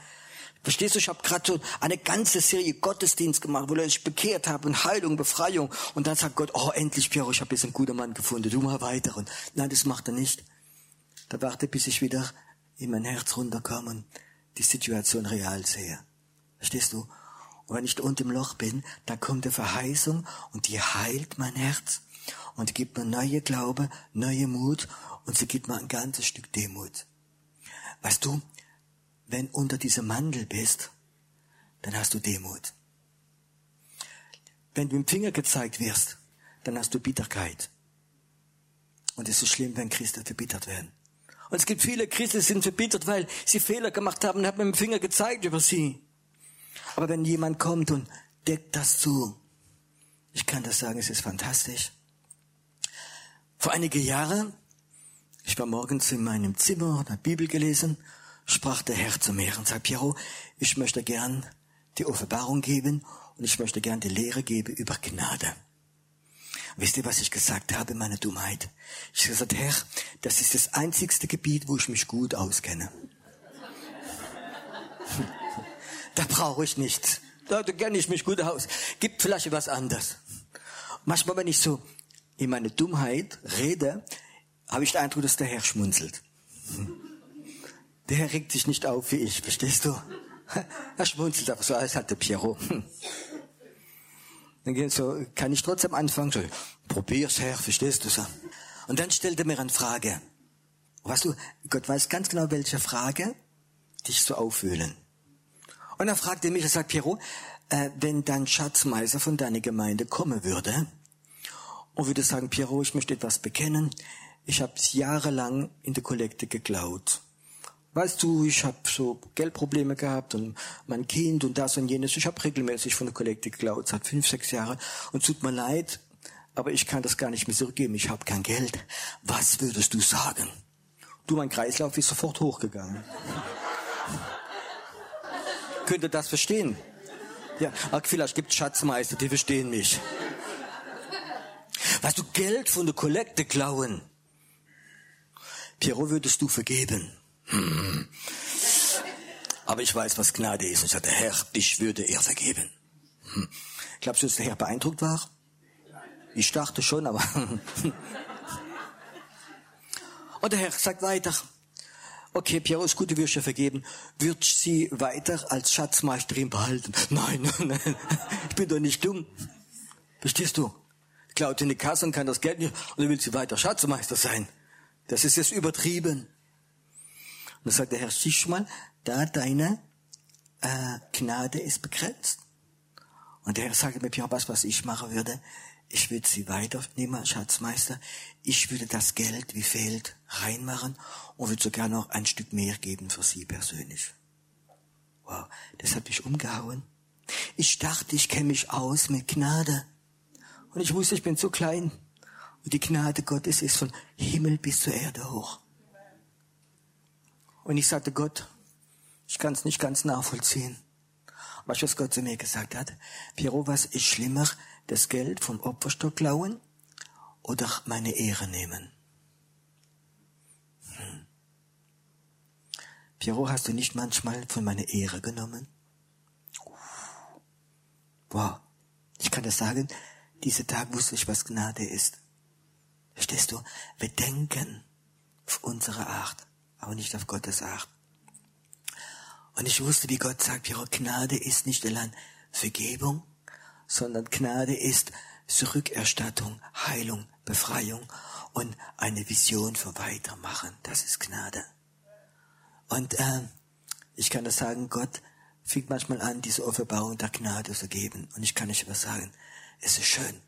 [0.61, 4.67] Verstehst du, ich habe gerade so eine ganze Serie Gottesdienst gemacht, wo ich bekehrt habe
[4.67, 5.73] und Heilung, Befreiung.
[5.95, 8.61] Und dann sagt Gott, oh endlich, Piero, ich habe jetzt einen guten Mann gefunden, du
[8.61, 9.17] mal weiter.
[9.17, 10.43] Und nein, das macht er nicht.
[11.29, 12.31] Da warte, bis ich wieder
[12.81, 14.05] in mein Herz runterkommen,
[14.57, 15.99] die Situation real sehe.
[16.57, 17.07] Verstehst du?
[17.67, 21.37] Und wenn ich da unten im Loch bin, da kommt die Verheißung und die heilt
[21.37, 22.01] mein Herz
[22.55, 24.87] und gibt mir neue Glaube, neue Mut
[25.25, 27.05] und sie gibt mir ein ganzes Stück Demut.
[28.01, 28.41] Weißt du,
[29.27, 30.91] wenn unter diesem Mandel bist,
[31.83, 32.73] dann hast du Demut.
[34.73, 36.17] wenn du im Finger gezeigt wirst,
[36.63, 37.69] dann hast du Bitterkeit.
[39.15, 40.91] Und es ist schlimm, wenn Christen verbittert werden.
[41.51, 44.57] Und es gibt viele Christen, die sind verbittert, weil sie Fehler gemacht haben und haben
[44.57, 46.01] mit dem Finger gezeigt über sie.
[46.95, 48.07] Aber wenn jemand kommt und
[48.47, 49.35] deckt das zu,
[50.31, 51.91] ich kann das sagen, es ist fantastisch.
[53.57, 54.53] Vor einige Jahre,
[55.43, 57.97] ich war morgens in meinem Zimmer und habe Bibel gelesen,
[58.45, 60.15] sprach der Herr zu mir und sagte, Piero,
[60.57, 61.45] ich möchte gern
[61.97, 63.03] die Offenbarung geben
[63.37, 65.53] und ich möchte gern die Lehre geben über Gnade.
[66.77, 68.69] Wisst ihr, was ich gesagt habe, meine Dummheit?
[69.13, 69.73] Ich habe gesagt, Herr,
[70.21, 72.91] das ist das einzigste Gebiet, wo ich mich gut auskenne.
[76.15, 77.21] da brauche ich nichts.
[77.47, 78.67] Da, kenne ich mich gut aus.
[78.99, 80.17] Gibt vielleicht etwas anderes.
[81.03, 81.81] Manchmal, wenn ich so
[82.37, 84.05] in meine Dummheit rede,
[84.69, 86.21] habe ich den Eindruck, dass der Herr schmunzelt.
[88.09, 89.95] Der Herr regt sich nicht auf wie ich, verstehst du?
[90.97, 92.57] Er schmunzelt aber so, als hatte Pierrot.
[94.63, 96.41] Dann geht so, kann ich trotzdem anfangen, so,
[96.87, 98.25] probier's Herr, verstehst du so?
[98.87, 100.21] Und dann stellt er mir eine Frage.
[101.03, 101.33] Weißt du,
[101.69, 103.35] Gott weiß ganz genau, welche Frage
[104.07, 104.95] dich so aufwühlen.
[105.97, 107.19] Und er mich, er sagt, Pierrot,
[107.69, 110.87] äh, wenn dein Schatzmeister von deiner Gemeinde kommen würde
[111.95, 113.89] und würde sagen, Pierrot, ich möchte etwas bekennen,
[114.45, 117.21] ich habe jahrelang in der Kollekte geklaut
[117.93, 122.15] weißt du, ich habe so Geldprobleme gehabt und mein Kind und das und jenes.
[122.17, 124.77] Ich habe regelmäßig von der Kollekte geklaut, seit fünf, sechs Jahren.
[125.11, 125.99] Und tut mir leid,
[126.55, 127.95] aber ich kann das gar nicht mehr zurückgeben.
[127.95, 128.79] Ich habe kein Geld.
[129.23, 130.47] Was würdest du sagen?
[131.27, 133.03] Du, mein Kreislauf ist sofort hochgegangen.
[135.85, 136.77] Könnt ihr das verstehen?
[137.59, 137.71] Ja,
[138.03, 139.99] vielleicht gibt es Schatzmeister, die verstehen mich.
[142.01, 144.01] Weißt du, Geld von der Kollekte klauen.
[145.79, 147.11] Piero würdest du vergeben.
[147.51, 148.07] Hm.
[149.65, 150.79] Aber ich weiß, was Gnade ist.
[150.79, 152.69] Und ich sagte, Herr, ich würde ihr vergeben.
[153.33, 153.47] Hm.
[154.01, 155.29] Glaubst du, dass der Herr beeindruckt war?
[156.33, 157.23] Ich dachte schon, aber.
[160.41, 161.33] Und der Herr sagt weiter.
[162.33, 163.83] Okay, Piero ist gut, du wirst ihr vergeben.
[164.17, 166.93] Wird sie weiter als Schatzmeisterin behalten?
[167.09, 167.95] Nein, nein, nein.
[168.49, 169.25] Ich bin doch nicht dumm.
[170.21, 170.73] Verstehst du?
[171.35, 174.15] Klaut in die Kasse und kann das Geld nicht, und dann will sie weiter Schatzmeister
[174.15, 174.47] sein.
[175.07, 176.27] Das ist jetzt übertrieben.
[177.63, 178.67] Und dann sagt der Herr, siehst mal,
[179.03, 179.79] da deine
[180.61, 182.39] äh, Gnade ist begrenzt.
[183.43, 185.39] Und der Herr sagte mir, ja, was, was ich machen würde,
[185.93, 187.99] ich würde sie weiternehmen, Schatzmeister.
[188.43, 190.95] Ich würde das Geld, wie fehlt, reinmachen
[191.35, 194.13] und würde sogar noch ein Stück mehr geben für sie persönlich.
[195.25, 195.47] Wow,
[195.79, 196.83] das hat mich umgehauen.
[197.57, 199.85] Ich dachte, ich kenne mich aus mit Gnade.
[200.73, 201.91] Und ich wusste, ich bin zu klein.
[202.63, 205.59] Und die Gnade Gottes ist von Himmel bis zur Erde hoch.
[207.63, 208.47] Und ich sagte, Gott,
[209.27, 210.77] ich kann es nicht ganz nachvollziehen.
[211.25, 211.33] Du,
[211.81, 212.93] was Gott zu mir gesagt hat?
[213.35, 214.47] Piero, was ist schlimmer,
[214.87, 216.59] das Geld vom Opferstock klauen
[217.43, 218.91] oder meine Ehre nehmen?
[220.87, 221.27] Hm.
[223.19, 225.67] Piero, hast du nicht manchmal von meiner Ehre genommen?
[228.31, 228.59] Wow,
[229.19, 229.87] ich kann das sagen,
[230.43, 232.17] dieser Tag wusste ich, was Gnade ist.
[233.13, 233.61] Verstehst du?
[233.99, 234.83] Wir denken
[235.45, 236.47] auf unsere Art
[236.81, 237.87] aber nicht auf Gottes Art.
[239.55, 242.13] Und ich wusste, wie Gott sagt, ihre Gnade ist nicht allein
[242.51, 243.23] Vergebung,
[243.87, 245.11] sondern Gnade ist
[245.47, 248.01] Zurückerstattung, Heilung, Befreiung
[248.53, 250.75] und eine Vision für Weitermachen.
[250.83, 251.63] Das ist Gnade.
[252.87, 253.41] Und äh,
[254.15, 255.21] ich kann das sagen, Gott
[255.63, 258.27] fängt manchmal an, diese Offenbarung der Gnade zu geben.
[258.35, 259.31] Und ich kann nicht was sagen.
[259.79, 260.41] Es ist schön.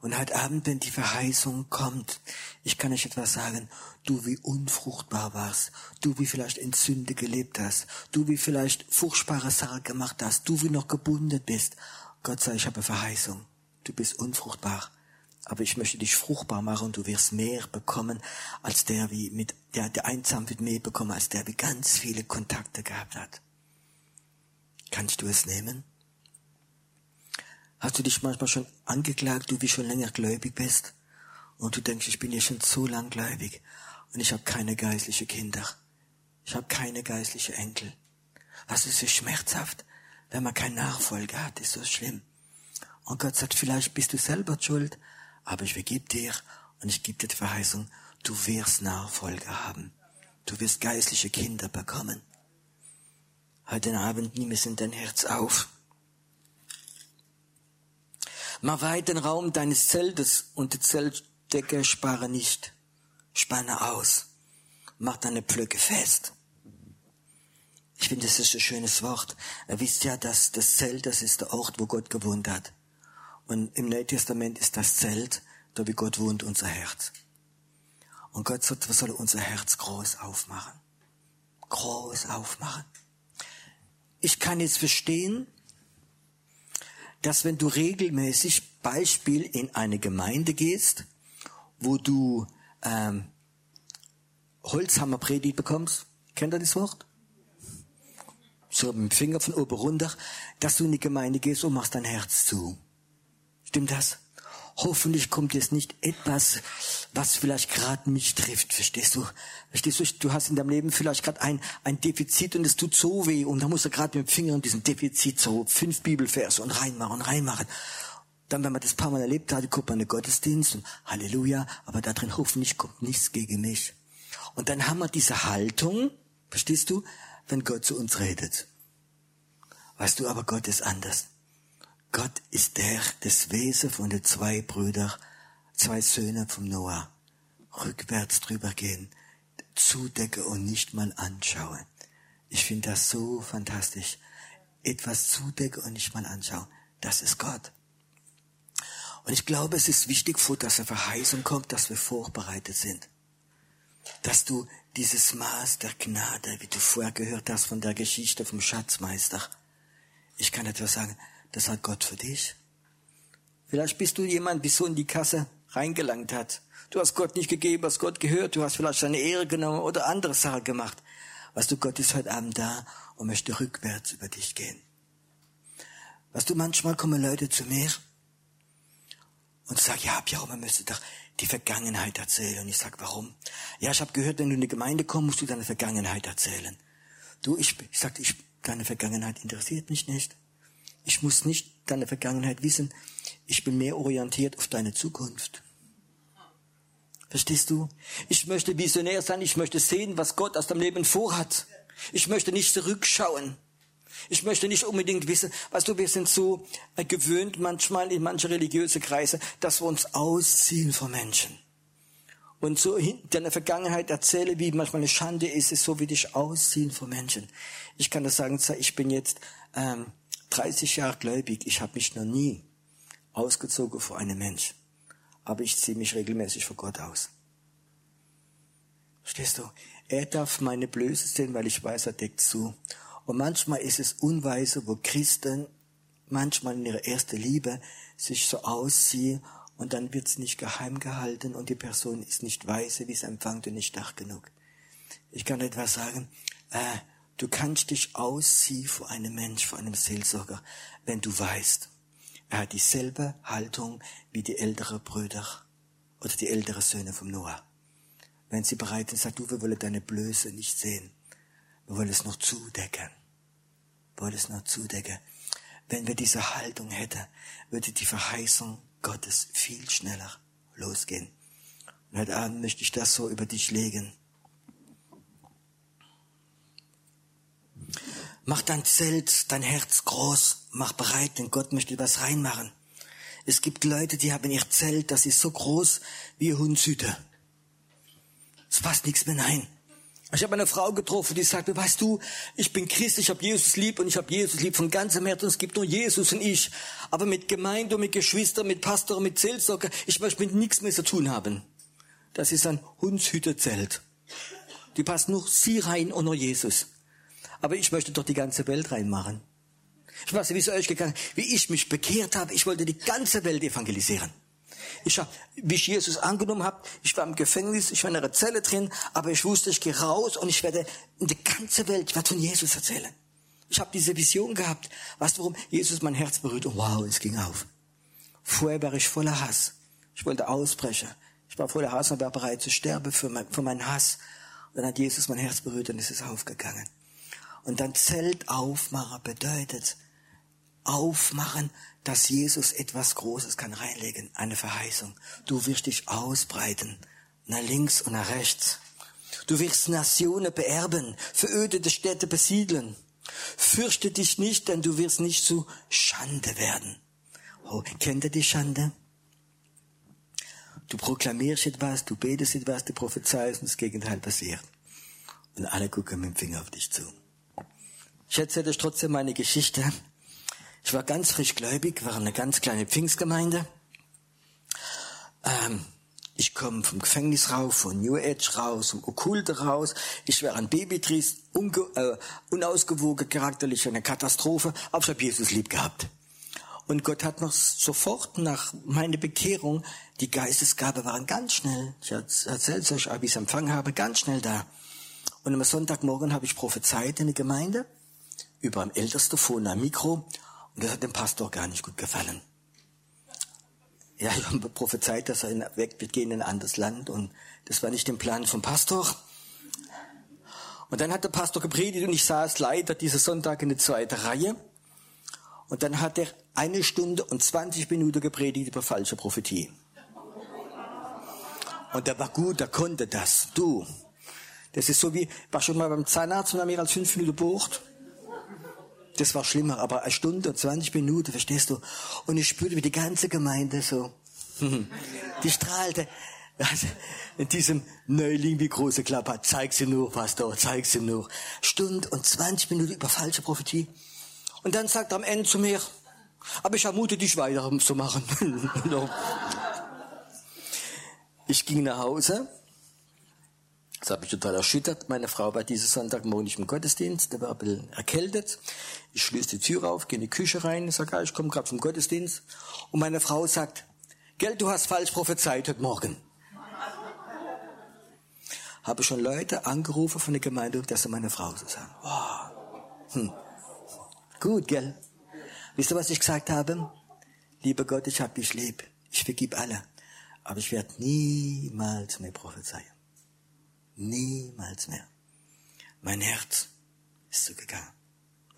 [0.00, 2.20] Und heute Abend, wenn die Verheißung kommt,
[2.62, 3.68] ich kann euch etwas sagen,
[4.04, 9.50] du wie unfruchtbar warst, du wie vielleicht in Sünde gelebt hast, du wie vielleicht furchtbare
[9.50, 11.74] Sachen gemacht hast, du wie noch gebunden bist.
[12.22, 13.44] Gott sei, ich habe Verheißung.
[13.82, 14.90] Du bist unfruchtbar.
[15.46, 18.20] Aber ich möchte dich fruchtbar machen und du wirst mehr bekommen
[18.62, 22.22] als der, wie mit, der, der einsam wird mehr bekommen als der, wie ganz viele
[22.22, 23.40] Kontakte gehabt hat.
[24.90, 25.84] Kannst du es nehmen?
[27.80, 30.94] Hast du dich manchmal schon angeklagt, du wie schon länger gläubig bist?
[31.58, 33.62] Und du denkst, ich bin ja schon zu lang gläubig
[34.12, 35.64] und ich habe keine geistliche Kinder.
[36.44, 37.92] Ich habe keine geistliche Enkel.
[38.66, 39.84] Was ist so schmerzhaft,
[40.30, 42.22] wenn man keinen Nachfolger hat, ist so schlimm.
[43.04, 44.98] Und Gott sagt, vielleicht bist du selber schuld,
[45.44, 46.32] aber ich vergib dir
[46.80, 47.88] und ich gebe dir die Verheißung,
[48.22, 49.92] du wirst Nachfolger haben.
[50.46, 52.22] Du wirst geistliche Kinder bekommen.
[53.70, 55.68] Heute Abend nimm es in dein Herz auf.
[58.60, 62.74] Mach weit den Raum deines Zeltes und die Zeltdecke spare nicht.
[63.32, 64.26] Spanne aus.
[64.98, 66.32] Mach deine Pflöcke fest.
[67.98, 69.36] Ich finde, das ist ein schönes Wort.
[69.68, 72.72] Ihr wisst ja, dass das Zelt, das ist der Ort, wo Gott gewohnt hat.
[73.46, 75.42] Und im Neuen Testament ist das Zelt,
[75.74, 77.12] da wie Gott wohnt, unser Herz.
[78.32, 80.78] Und Gott sollen unser Herz groß aufmachen.
[81.68, 82.84] Groß aufmachen.
[84.20, 85.46] Ich kann jetzt verstehen,
[87.22, 91.04] dass wenn du regelmäßig Beispiel in eine Gemeinde gehst,
[91.80, 92.46] wo du
[92.82, 93.24] ähm,
[94.64, 97.06] Holzhammerpredigt bekommst, kennt ihr das Wort?
[98.70, 100.12] So mit dem Finger von oben runter,
[100.60, 102.76] dass du in die Gemeinde gehst und machst dein Herz zu.
[103.64, 104.18] Stimmt das?
[104.80, 106.62] Hoffentlich kommt jetzt nicht etwas,
[107.12, 109.26] was vielleicht gerade mich trifft, verstehst du?
[109.70, 110.04] Verstehst du?
[110.20, 113.44] Du hast in deinem Leben vielleicht gerade ein, ein Defizit und es tut so weh
[113.44, 116.70] und da musst du gerade mit dem Finger in diesen Defizit so fünf Bibelverse und
[116.70, 117.66] reinmachen und reinmachen.
[118.48, 121.66] Dann, wenn man das paar Mal erlebt hat, guckt man in den Gottesdienst und Halleluja,
[121.84, 123.94] aber da drin hoffentlich kommt nichts gegen mich.
[124.54, 126.12] Und dann haben wir diese Haltung,
[126.50, 127.02] verstehst du,
[127.48, 128.68] wenn Gott zu uns redet.
[129.96, 131.26] Weißt du, aber Gott ist anders.
[132.12, 135.12] Gott ist der, das Wesen von den zwei Brüdern,
[135.74, 137.10] zwei Söhne vom Noah.
[137.84, 139.10] Rückwärts drüber gehen,
[139.74, 141.84] zudecken und nicht mal anschauen.
[142.48, 144.18] Ich finde das so fantastisch.
[144.82, 146.66] Etwas zudecken und nicht mal anschauen.
[147.00, 147.72] Das ist Gott.
[149.24, 153.08] Und ich glaube, es ist wichtig, vor dass eine Verheißung kommt, dass wir vorbereitet sind.
[154.22, 158.62] Dass du dieses Maß der Gnade, wie du vorher gehört hast von der Geschichte vom
[158.62, 159.46] Schatzmeister,
[160.38, 161.16] ich kann etwas sagen,
[161.52, 162.54] das hat Gott für dich.
[163.66, 166.62] Vielleicht bist du jemand, wie so in die Kasse reingelangt hat.
[166.90, 170.06] Du hast Gott nicht gegeben, hast Gott gehört, du hast vielleicht seine Ehre genommen oder
[170.06, 171.02] andere Sachen gemacht.
[171.54, 172.86] Weißt du, Gott ist heute Abend da
[173.16, 174.80] und möchte rückwärts über dich gehen.
[176.32, 177.90] Weißt du, manchmal kommen Leute zu mir
[179.66, 181.00] und sagen, ja, ja, man müsste doch
[181.40, 182.60] die Vergangenheit erzählen.
[182.60, 183.34] Und ich sag, warum?
[183.80, 186.76] Ja, ich habe gehört, wenn du in die Gemeinde kommst, musst du deine Vergangenheit erzählen.
[187.42, 190.36] Du, ich, ich sagte, ich, deine Vergangenheit interessiert mich nicht.
[191.04, 192.92] Ich muss nicht deine Vergangenheit wissen.
[193.46, 195.62] Ich bin mehr orientiert auf deine Zukunft.
[197.30, 197.88] Verstehst du?
[198.28, 199.42] Ich möchte visionär sein.
[199.42, 201.66] Ich möchte sehen, was Gott aus deinem Leben vorhat.
[202.12, 203.56] Ich möchte nicht zurückschauen.
[204.28, 206.66] Ich möchte nicht unbedingt wissen, weißt du, wir sind so
[207.08, 211.56] gewöhnt manchmal in manche religiöse Kreise, dass wir uns ausziehen vor Menschen.
[212.60, 216.34] Und so in der Vergangenheit erzähle, wie manchmal eine Schande ist, ist so wie dich
[216.34, 217.48] ausziehen vor Menschen.
[217.96, 219.40] Ich kann das sagen, ich bin jetzt
[219.76, 220.06] ähm,
[220.50, 222.64] 30 Jahre gläubig, ich habe mich noch nie
[223.32, 224.74] ausgezogen vor einem Mensch.
[225.44, 227.30] Aber ich ziehe mich regelmäßig vor Gott aus.
[229.22, 229.70] Verstehst du?
[230.08, 232.74] Er darf meine Blöße sehen, weil ich weiß, er deckt zu.
[233.26, 235.66] Und manchmal ist es unweise, wo Christen
[236.30, 237.80] manchmal in ihrer ersten Liebe
[238.16, 239.42] sich so ausziehen
[239.76, 243.66] und dann wird's nicht geheim gehalten und die Person ist nicht weise, wie es empfangt
[243.66, 244.50] und nicht stark genug.
[245.30, 246.28] Ich kann etwas sagen,
[246.70, 246.98] äh,
[247.38, 250.60] Du kannst dich ausziehen vor einem Mensch, vor einem Seelsorger,
[251.06, 251.88] wenn du weißt,
[252.48, 255.46] er hat dieselbe Haltung wie die älteren Brüder
[256.20, 257.62] oder die älteren Söhne vom Noah.
[258.50, 261.10] Wenn sie bereit sind, sagt du, wir wollen deine Blöße nicht sehen.
[261.86, 263.08] Wir wollen es noch zudecken.
[264.16, 265.18] Wir wollen es noch zudecken.
[265.88, 267.24] Wenn wir diese Haltung hätten,
[267.70, 270.32] würde die Verheißung Gottes viel schneller
[270.74, 271.28] losgehen.
[272.10, 274.12] Und heute Abend möchte ich das so über dich legen.
[278.50, 282.72] Mach dein Zelt, dein Herz groß, mach bereit, denn Gott möchte was reinmachen.
[283.44, 286.00] Es gibt Leute, die haben ihr Zelt, das ist so groß
[286.38, 287.14] wie Hundshüte.
[288.70, 289.66] Es passt nichts mehr rein.
[290.32, 292.20] Ich habe eine Frau getroffen, die sagte, weißt du,
[292.56, 295.44] ich bin Christ, ich habe Jesus lieb und ich habe Jesus lieb von ganzem Herzen.
[295.44, 296.70] Es gibt nur Jesus und ich.
[297.10, 301.04] Aber mit Gemeinde, mit Geschwistern, mit Pastor, mit Zeltsocker, ich möchte mit nichts mehr zu
[301.04, 301.60] tun haben.
[302.32, 304.00] Das ist ein Hundshüterzelt.
[304.96, 306.86] Die passt nur sie rein und nur Jesus.
[307.60, 309.40] Aber ich möchte doch die ganze Welt reinmachen.
[310.26, 312.52] Ich weiß nicht, wie es euch gegangen wie ich mich bekehrt habe.
[312.52, 314.30] Ich wollte die ganze Welt evangelisieren.
[315.04, 318.32] Ich hab, wie ich Jesus angenommen habe, ich war im Gefängnis, ich war in einer
[318.32, 320.86] Zelle drin, aber ich wusste, ich gehe raus und ich werde
[321.18, 323.12] in die ganze Welt, ich werde von Jesus erzählen.
[323.68, 324.88] Ich habe diese Vision gehabt.
[325.18, 325.56] Weißt du warum?
[325.70, 327.66] Jesus mein Herz berührt und wow, es ging auf.
[328.42, 329.74] Vorher war ich voller Hass.
[330.14, 331.08] Ich wollte ausbrechen.
[331.50, 334.18] Ich war voller Hass und war bereit zu sterben für, mein, für meinen Hass.
[334.70, 336.88] Und dann hat Jesus mein Herz berührt und es ist aufgegangen.
[337.68, 339.98] Und dann Zelt aufmachen bedeutet
[340.84, 341.68] aufmachen,
[342.02, 345.14] dass Jesus etwas Großes kann reinlegen, eine Verheißung.
[345.44, 346.96] Du wirst dich ausbreiten,
[347.44, 348.78] nach links und nach rechts.
[349.48, 352.96] Du wirst Nationen beerben, verödete Städte besiedeln.
[353.58, 356.96] Fürchte dich nicht, denn du wirst nicht zu Schande werden.
[357.64, 358.92] Oh, kennt ihr die Schande?
[360.88, 364.62] Du proklamierst etwas, du betest etwas, du prophezeist und das Gegenteil passiert.
[365.56, 367.02] Und alle gucken mit dem Finger auf dich zu.
[368.30, 369.82] Ich erzähle euch trotzdem meine Geschichte.
[370.84, 373.66] Ich war ganz frisch gläubig, war eine ganz kleine Pfingstgemeinde.
[375.44, 375.84] Ähm,
[376.34, 379.94] ich komme vom Gefängnis raus, von New Age raus, vom Okkulte raus.
[380.26, 382.16] Ich wäre ein Babytries, äh,
[382.50, 386.06] unausgewogen, charakterlich eine Katastrophe, aber ich habe Jesus lieb gehabt.
[386.86, 389.84] Und Gott hat noch sofort nach meiner Bekehrung,
[390.20, 394.20] die Geistesgabe waren ganz schnell, ich erzähle es euch, ob ich es empfangen habe, ganz
[394.20, 394.66] schnell da.
[395.44, 397.86] Und am Sonntagmorgen habe ich prophezeit in der Gemeinde
[398.60, 400.26] über ein älteste vor einem Mikro
[400.74, 402.40] und das hat dem Pastor gar nicht gut gefallen.
[404.18, 407.30] Ja, ich habe prophezeit, dass er weg wird gehen in ein anderes Land und
[407.64, 409.06] das war nicht im Plan vom Pastor.
[410.90, 414.14] Und dann hat der Pastor gepredigt und ich saß leider diese Sonntag in der zweiten
[414.14, 414.56] Reihe.
[415.68, 419.70] Und dann hat er eine Stunde und 20 Minuten gepredigt über falsche Prophetie.
[421.92, 423.48] Und der war gut, der konnte das.
[423.54, 423.86] Du.
[424.72, 427.36] Das ist so wie, war schon mal beim Zahnarzt und haben mir als fünf Minuten
[427.36, 427.82] bucht.
[429.18, 431.80] Das war schlimmer, aber eine Stunde und 20 Minuten, verstehst du?
[432.26, 434.12] Und ich spürte, wie die ganze Gemeinde so,
[435.42, 436.06] die strahlte.
[436.58, 436.86] Also,
[437.36, 441.28] in diesem Neuling wie große Klappe, zeig sie nur, Pastor, zeig sie nur.
[441.60, 443.86] Stunde und 20 Minuten über falsche Prophetie.
[444.62, 445.80] Und dann sagt er am Ende zu mir,
[446.62, 448.22] aber ich ermute dich weiter zu machen.
[451.48, 452.48] ich ging nach Hause
[454.00, 455.08] das hat mich total erschüttert.
[455.08, 458.58] Meine Frau war dieses Sonntagmorgen nicht im Gottesdienst, der war ein bisschen erkältet.
[459.12, 461.68] Ich schließe die Tür auf, gehe in die Küche rein, sage, ah, ich komme gerade
[461.68, 462.42] vom Gottesdienst.
[462.90, 463.84] Und meine Frau sagt,
[464.38, 466.16] Gell, du hast falsch prophezeit heute Morgen.
[468.84, 471.90] Habe schon Leute angerufen von der Gemeinde, dass sie meine Frau so sagen.
[472.04, 473.14] Oh.
[473.14, 473.32] Hm.
[474.38, 474.96] Gut, gell?
[475.74, 476.88] Wisst ihr, was ich gesagt habe?
[477.62, 478.84] Lieber Gott, ich hab dich lieb.
[479.10, 479.82] Ich vergib alle.
[480.44, 482.86] Aber ich werde niemals mehr prophezeien.
[483.96, 485.06] Niemals mehr.
[486.00, 486.68] Mein Herz
[487.28, 487.97] ist zugegangen.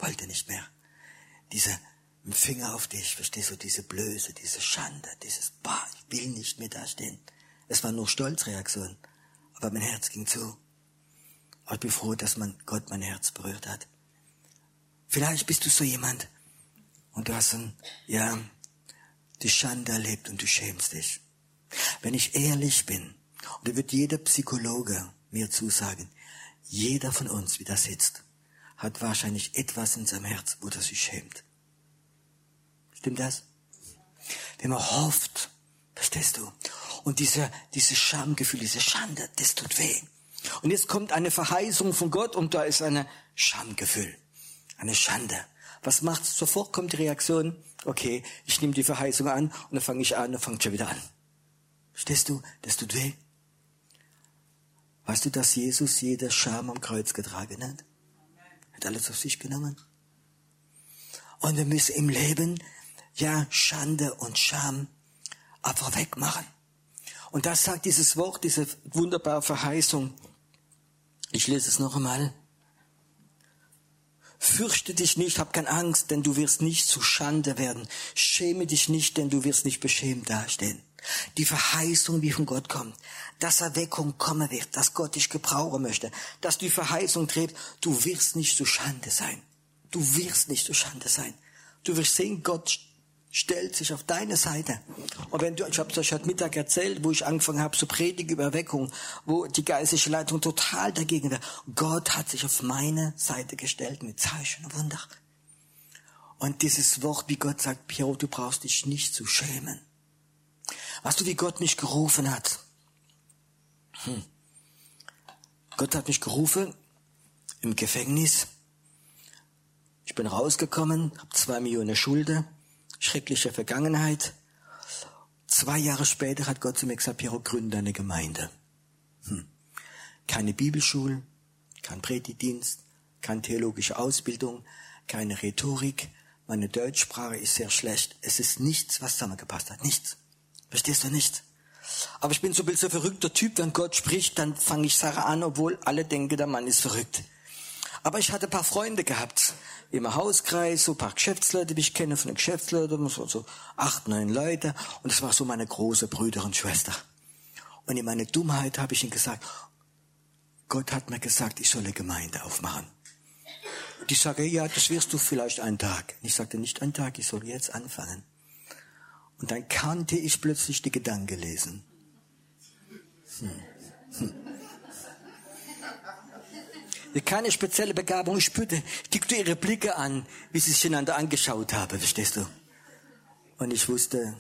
[0.01, 0.67] Wollte nicht mehr.
[1.53, 1.79] Dieser
[2.31, 6.69] Finger auf dich, verstehst du, diese Blöße, diese Schande, dieses, bah, ich will nicht mehr
[6.69, 7.19] da stehen.
[7.69, 8.97] Es war nur Stolzreaktion.
[9.55, 10.57] Aber mein Herz ging zu.
[11.65, 13.87] Aber ich bin froh, dass man Gott mein Herz berührt hat.
[15.07, 16.29] Vielleicht bist du so jemand
[17.13, 17.77] und du hast ein,
[18.07, 18.39] ja,
[19.43, 21.21] die Schande erlebt und du schämst dich.
[22.03, 23.15] Wenn ich ehrlich bin,
[23.59, 26.11] und da wird jeder Psychologe mir zusagen,
[26.65, 28.23] jeder von uns, wie da sitzt,
[28.81, 31.45] hat wahrscheinlich etwas in seinem Herz, wo er sich schämt.
[32.95, 33.45] Stimmt das?
[34.59, 35.51] Wenn man hofft,
[35.95, 36.51] verstehst du?
[37.05, 40.01] Und diese, diese Schamgefühl, diese Schande, das tut weh.
[40.63, 44.17] Und jetzt kommt eine Verheißung von Gott und da ist eine Schamgefühl,
[44.79, 45.37] eine Schande.
[45.83, 50.01] Was macht sofort kommt die Reaktion, okay, ich nehme die Verheißung an und dann fange
[50.01, 51.03] ich an und fange schon wieder an.
[51.93, 52.41] Verstehst du?
[52.63, 53.13] Das tut weh.
[55.05, 57.85] Weißt du, dass Jesus jede Scham am Kreuz getragen hat?
[58.81, 59.77] Hat alles auf sich genommen.
[61.41, 62.59] Und wir müssen im Leben,
[63.15, 64.87] ja, Schande und Scham
[65.61, 66.47] einfach wegmachen.
[67.31, 70.15] Und das sagt dieses Wort, diese wunderbare Verheißung.
[71.31, 72.33] Ich lese es noch einmal.
[74.39, 77.87] Fürchte dich nicht, hab keine Angst, denn du wirst nicht zu Schande werden.
[78.15, 80.81] Schäme dich nicht, denn du wirst nicht beschämt dastehen.
[81.37, 82.95] Die Verheißung, die von Gott kommt,
[83.39, 88.37] dass Erweckung kommen wird, dass Gott dich gebrauchen möchte, dass die Verheißung trägt, du wirst
[88.37, 89.43] nicht zu Schande sein.
[89.91, 91.35] Du wirst nicht zu Schande sein.
[91.83, 92.79] Du wirst sehen, Gott
[93.31, 94.81] stellt sich auf deine Seite.
[95.31, 97.87] Und wenn du, ich habe es euch heute Mittag erzählt, wo ich angefangen habe zu
[97.87, 98.91] predigen über Erweckung,
[99.25, 101.41] wo die geistliche Leitung total dagegen war.
[101.75, 105.01] Gott hat sich auf meine Seite gestellt mit Zeichen und Wunder.
[106.39, 109.81] Und dieses Wort, wie Gott sagt, Piero, du brauchst dich nicht zu schämen.
[111.03, 112.61] Weißt du, wie Gott mich gerufen hat?
[114.05, 114.23] Hm.
[115.77, 116.75] Gott hat mich gerufen
[117.61, 118.49] im Gefängnis.
[120.05, 122.45] Ich bin rausgekommen, habe zwei Millionen Schulden,
[122.99, 124.35] schreckliche Vergangenheit.
[125.47, 128.51] Zwei Jahre später hat Gott zu mir gesagt, Piero, gründe eine Gemeinde.
[129.27, 129.47] Hm.
[130.27, 131.23] Keine Bibelschule,
[131.83, 132.81] kein Predigtdienst,
[133.21, 134.65] keine theologische Ausbildung,
[135.07, 136.09] keine Rhetorik.
[136.47, 138.17] Meine Deutschsprache ist sehr schlecht.
[138.23, 139.83] Es ist nichts, was zusammengepasst hat.
[139.83, 140.17] Nichts.
[140.71, 141.43] Verstehst du nicht?
[142.21, 145.25] Aber ich bin so ein bisschen verrückter Typ, wenn Gott spricht, dann fange ich Sache
[145.25, 147.23] an, obwohl alle denken, der Mann ist verrückt.
[148.03, 149.55] Aber ich hatte ein paar Freunde gehabt,
[149.91, 153.45] im Hauskreis, so ein paar Geschäftsleute, die ich kenne von den Geschäftsleuten, so, so
[153.77, 154.75] acht, neun Leute.
[155.03, 156.95] Und das war so meine große Brüder und Schwester.
[157.87, 159.45] Und in meiner Dummheit habe ich ihnen gesagt,
[160.69, 162.87] Gott hat mir gesagt, ich soll eine Gemeinde aufmachen.
[164.01, 166.15] Und ich sage, ja, das wirst du vielleicht einen Tag.
[166.23, 168.23] Und ich sagte, nicht einen Tag, ich soll jetzt anfangen.
[169.41, 171.83] Und dann kannte ich plötzlich die Gedanken lesen.
[173.39, 173.51] Hm.
[174.19, 174.35] Hm.
[177.25, 178.37] Keine spezielle Begabung.
[178.37, 182.47] Ich spürte, ich guckte ihre Blicke an, wie sie sich einander angeschaut haben, verstehst du?
[183.59, 184.37] Und ich wusste,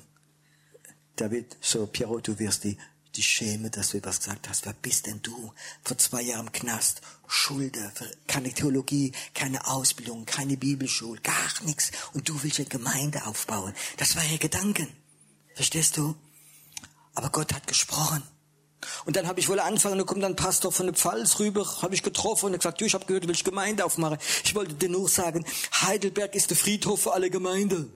[1.17, 2.79] David, so, Piero, du wirst die,
[3.17, 4.67] die schämen, dass du etwas gesagt hast.
[4.67, 5.53] Wer bist denn du?
[5.85, 7.93] Vor zwei Jahren im Knast, Schulde,
[8.27, 11.91] keine Theologie, keine Ausbildung, keine Bibelschule, gar nichts.
[12.13, 13.75] Und du willst eine Gemeinde aufbauen.
[13.97, 14.89] Das war ihr Gedanken.
[15.55, 16.15] Verstehst du?
[17.15, 18.23] Aber Gott hat gesprochen.
[19.05, 21.95] Und dann habe ich wohl angefangen, da kommt dann Pastor von der Pfalz rüber, habe
[21.95, 24.19] ich getroffen und er gesagt, du, ich habe gehört, du willst Gemeinde aufmachen.
[24.45, 25.45] Ich wollte dir nur sagen,
[25.83, 27.91] Heidelberg ist der Friedhof für alle Gemeinde.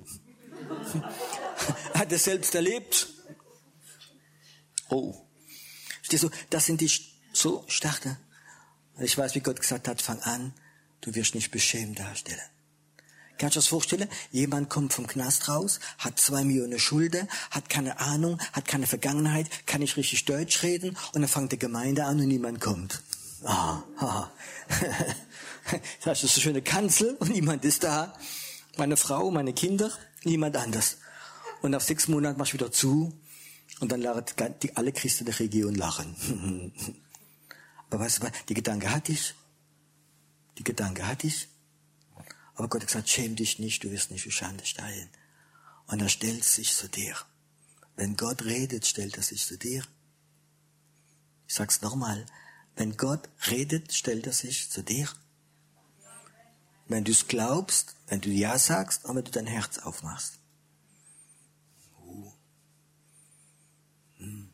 [1.95, 3.14] hat er selbst erlebt.
[4.89, 5.15] Oh.
[6.03, 6.91] Stehst du, das sind die
[7.33, 8.19] so starke.
[9.01, 10.53] Ich weiß, wie Gott gesagt hat, fang an,
[11.01, 12.41] du wirst nicht beschämt darstellen.
[13.39, 14.09] Kannst du das vorstellen?
[14.31, 19.51] Jemand kommt vom Knast raus, hat zwei Millionen Schulden, hat keine Ahnung, hat keine Vergangenheit,
[19.67, 23.03] kann nicht richtig Deutsch reden und dann fängt die Gemeinde an und niemand kommt.
[23.43, 24.31] Ah, ah.
[26.05, 28.15] das ist so schöne Kanzel und niemand ist da.
[28.77, 29.91] Meine Frau, meine Kinder,
[30.23, 30.99] niemand anders.
[31.61, 33.13] Und nach sechs Monaten mach ich wieder zu
[33.85, 34.25] und dann lachen
[34.63, 36.17] die, alle Christen der Region lachen.
[37.91, 39.35] Aber weißt du was, die Gedanke hatte ich.
[40.57, 41.49] Die Gedanke hatte ich.
[42.55, 45.11] Aber Gott hat gesagt, schäm dich nicht, du wirst nicht für Schande steigen.
[45.87, 47.15] Und er stellt sich zu dir.
[47.95, 49.85] Wenn Gott redet, stellt er sich zu dir.
[51.47, 52.25] Ich sag's nochmal.
[52.77, 55.11] Wenn Gott redet, stellt er sich zu dir.
[56.89, 60.39] Wenn du es glaubst, wenn du Ja sagst, aber du dein Herz aufmachst.
[62.03, 62.33] Uh.
[64.19, 64.51] Hm.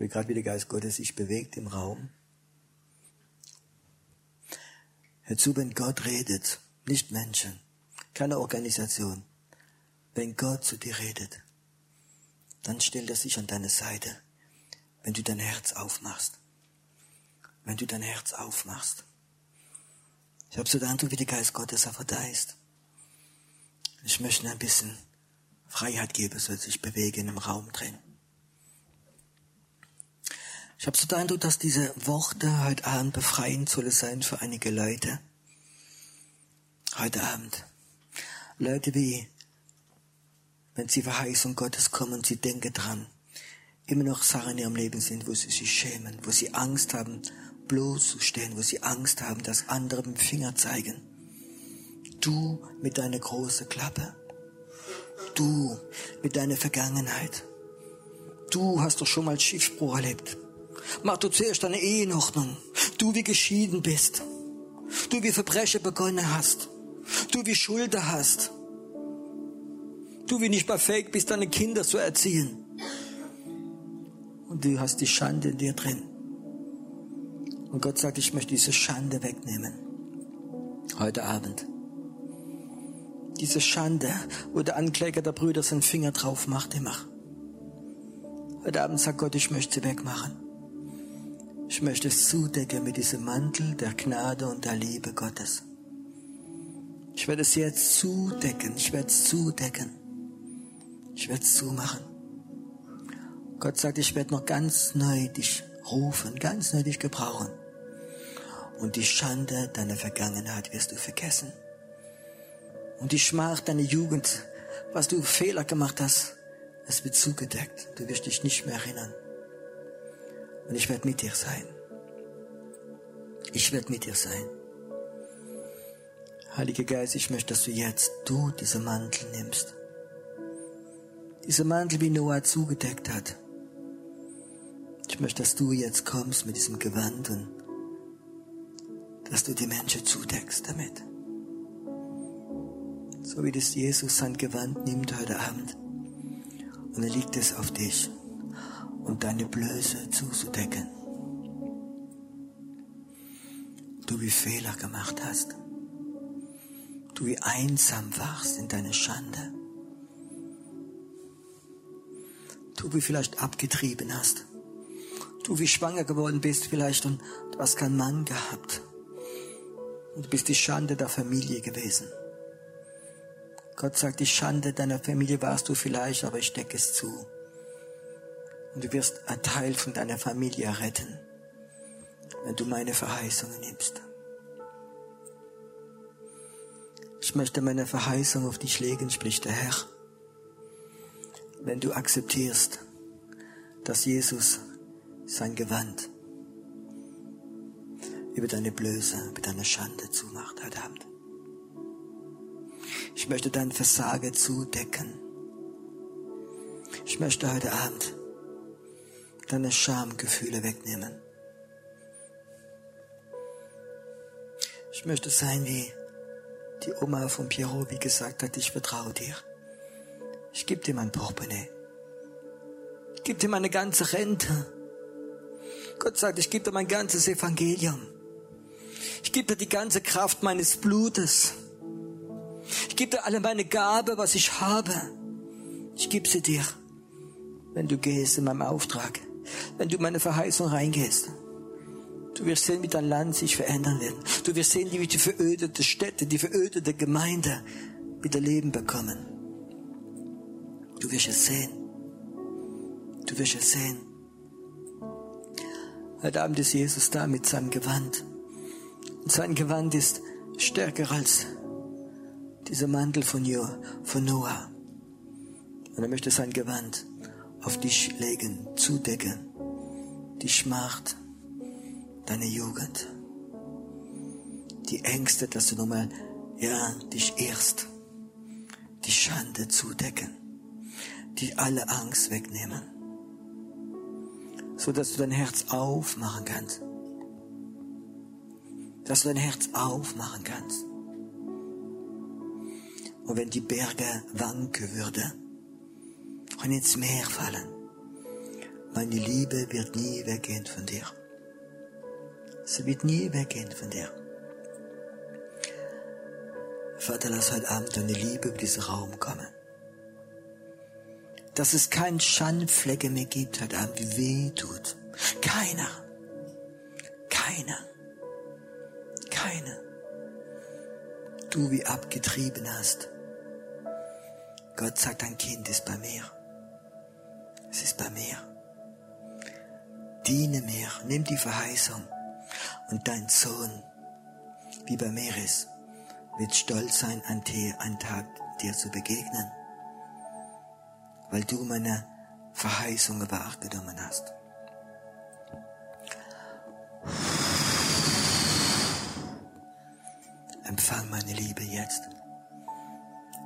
[0.00, 2.08] Ich spüre gerade, wie der Geist Gottes sich bewegt im Raum.
[5.20, 7.60] Hör zu, wenn Gott redet, nicht Menschen,
[8.14, 9.22] keine Organisation.
[10.14, 11.42] Wenn Gott zu dir redet,
[12.62, 14.16] dann stellt er sich an deine Seite,
[15.02, 16.38] wenn du dein Herz aufmachst.
[17.64, 19.04] Wenn du dein Herz aufmachst.
[20.50, 22.56] Ich habe so den Eindruck, wie der Geist Gottes auf da ist.
[24.04, 24.96] Ich möchte ein bisschen
[25.68, 27.98] Freiheit geben, soll sich bewegen im Raum drin.
[30.80, 34.70] Ich habe so den Eindruck, dass diese Worte heute Abend befreiend sollen sein für einige
[34.70, 35.20] Leute
[36.96, 37.66] heute Abend.
[38.56, 39.28] Leute wie,
[40.76, 43.06] wenn sie Verheißung Gottes kommen, sie denken dran,
[43.84, 47.20] immer noch Sachen in ihrem Leben sind, wo sie sich schämen, wo sie Angst haben,
[47.68, 51.02] bloßzustehen, wo sie Angst haben, dass andere mit dem Finger zeigen.
[52.22, 54.14] Du mit deiner großen Klappe.
[55.34, 55.78] Du
[56.22, 57.44] mit deiner Vergangenheit.
[58.50, 60.38] Du hast doch schon mal Schiffbruch erlebt.
[61.02, 62.56] Mach du zuerst deine Ehe in Ordnung.
[62.98, 64.22] Du wie geschieden bist.
[65.08, 66.68] Du wie Verbrechen begonnen hast.
[67.32, 68.52] Du wie Schulter hast.
[70.26, 72.64] Du wie nicht fähig bist, deine Kinder zu erziehen.
[74.48, 76.02] Und du hast die Schande in dir drin.
[77.70, 79.72] Und Gott sagt, ich möchte diese Schande wegnehmen.
[80.98, 81.66] Heute Abend.
[83.38, 84.12] Diese Schande,
[84.52, 86.94] wo der Ankläger der Brüder seinen Finger drauf macht immer.
[88.64, 90.49] Heute Abend sagt Gott, ich möchte sie wegmachen.
[91.70, 95.62] Ich möchte es zudecken mit diesem Mantel der Gnade und der Liebe Gottes.
[97.14, 98.72] Ich werde es jetzt zudecken.
[98.76, 99.88] Ich werde es zudecken.
[101.14, 102.00] Ich werde es zumachen.
[103.60, 107.48] Gott sagt, ich werde noch ganz neu dich rufen, ganz neu dich gebrauchen.
[108.80, 111.52] Und die Schande deiner Vergangenheit wirst du vergessen.
[112.98, 114.42] Und die Schmach deiner Jugend,
[114.92, 116.34] was du Fehler gemacht hast,
[116.88, 117.90] es wird zugedeckt.
[117.94, 119.14] Du wirst dich nicht mehr erinnern.
[120.70, 121.64] Und ich werde mit dir sein.
[123.52, 124.44] Ich werde mit dir sein.
[126.56, 129.74] Heiliger Geist, ich möchte, dass du jetzt, du, diese Mantel nimmst.
[131.44, 133.36] Diese Mantel, wie Noah zugedeckt hat.
[135.08, 137.48] Ich möchte, dass du jetzt kommst mit diesem Gewand und
[139.28, 141.02] dass du die Menschen zudeckst damit.
[143.22, 145.76] So wie das Jesus sein Gewand nimmt heute Abend
[146.94, 148.08] und er legt es auf dich,
[149.04, 150.86] um deine Blöße zuzudecken.
[154.06, 155.54] Du wie Fehler gemacht hast
[157.20, 159.52] du wie einsam warst in deiner Schande.
[162.76, 164.46] Du wie vielleicht abgetrieben hast.
[165.44, 167.20] Du wie schwanger geworden bist vielleicht und
[167.52, 168.80] du hast keinen Mann gehabt.
[170.16, 172.06] Und du bist die Schande der Familie gewesen.
[173.76, 177.26] Gott sagt, die Schande deiner Familie warst du vielleicht, aber ich decke es zu.
[178.74, 181.18] Und du wirst ein Teil von deiner Familie retten,
[182.44, 184.02] wenn du meine Verheißungen nimmst.
[187.20, 189.74] Ich möchte meine Verheißung auf dich legen, spricht der Herr.
[191.62, 192.80] Wenn du akzeptierst,
[193.84, 194.60] dass Jesus
[195.26, 196.08] sein Gewand,
[198.34, 201.06] über deine Blöße, über deine Schande zumacht heute Abend.
[203.14, 205.12] Ich möchte dein Versagen zudecken.
[207.04, 208.14] Ich möchte heute Abend
[209.52, 211.20] deine Schamgefühle wegnehmen.
[214.92, 215.90] Ich möchte sein wie
[216.84, 219.34] die Oma von Pierrot, wie gesagt hat, ich vertraue dir.
[220.52, 221.70] Ich gebe dir mein Portemonnaie.
[223.16, 224.66] Ich gebe dir meine ganze Rente.
[225.98, 228.00] Gott sagt, ich gebe dir mein ganzes Evangelium.
[229.22, 231.54] Ich gebe dir die ganze Kraft meines Blutes.
[232.88, 234.94] Ich gebe dir alle meine Gabe, was ich habe.
[235.96, 236.62] Ich gebe sie dir,
[237.74, 239.20] wenn du gehst in meinem Auftrag,
[239.78, 241.30] wenn du in meine Verheißung reingehst.
[242.34, 244.46] Du wirst sehen, wie dein Land sich verändern wird.
[244.46, 247.62] Du wirst sehen, wie die verödete Städte, die verödete Gemeinde
[248.22, 249.18] wieder Leben bekommen.
[251.00, 251.70] Du wirst es sehen.
[253.26, 253.98] Du wirst es sehen.
[256.22, 258.24] Heute Abend ist Jesus da mit seinem Gewand.
[259.22, 260.20] Und sein Gewand ist
[260.58, 261.46] stärker als
[262.68, 264.70] dieser Mantel von, Noah.
[265.96, 267.06] Und er möchte sein Gewand
[267.62, 269.50] auf dich legen, zudecken.
[270.40, 271.02] Die Schmach,
[272.26, 273.08] deine Jugend.
[274.88, 276.08] Die Ängste, dass du nochmal,
[276.58, 277.86] ja, dich irrst.
[279.04, 280.30] Die Schande zudecken.
[281.38, 282.82] Die alle Angst wegnehmen.
[284.76, 286.82] So dass du dein Herz aufmachen kannst.
[289.04, 290.84] Dass du dein Herz aufmachen kannst.
[293.24, 295.39] Und wenn die Berge wanken würden
[296.62, 297.68] und ins Meer fallen,
[298.94, 301.04] meine Liebe wird nie weggehen von dir.
[302.64, 304.10] Sie wird nie weggehen von dir.
[306.98, 309.46] Vater, lass heute Abend deine Liebe über diesen Raum kommen.
[311.54, 314.96] Dass es kein Schandflecke mehr gibt heute Abend, wie weh tut.
[315.40, 315.88] Keiner.
[317.28, 317.78] Keiner.
[319.30, 319.76] Keiner.
[321.50, 323.08] Du wie abgetrieben hast.
[324.76, 326.39] Gott sagt, dein Kind ist bei mir.
[327.70, 328.36] Es ist bei mir.
[330.26, 332.02] Diene mir, nimm die Verheißung
[332.90, 333.82] und dein Sohn,
[334.86, 335.68] wie bei mir ist,
[336.38, 338.26] wird stolz sein, an dir, einen Tag
[338.60, 339.50] dir zu begegnen,
[341.30, 342.06] weil du meine
[342.52, 344.34] Verheißungen wahrgenommen hast.
[350.64, 352.08] Empfang meine Liebe jetzt.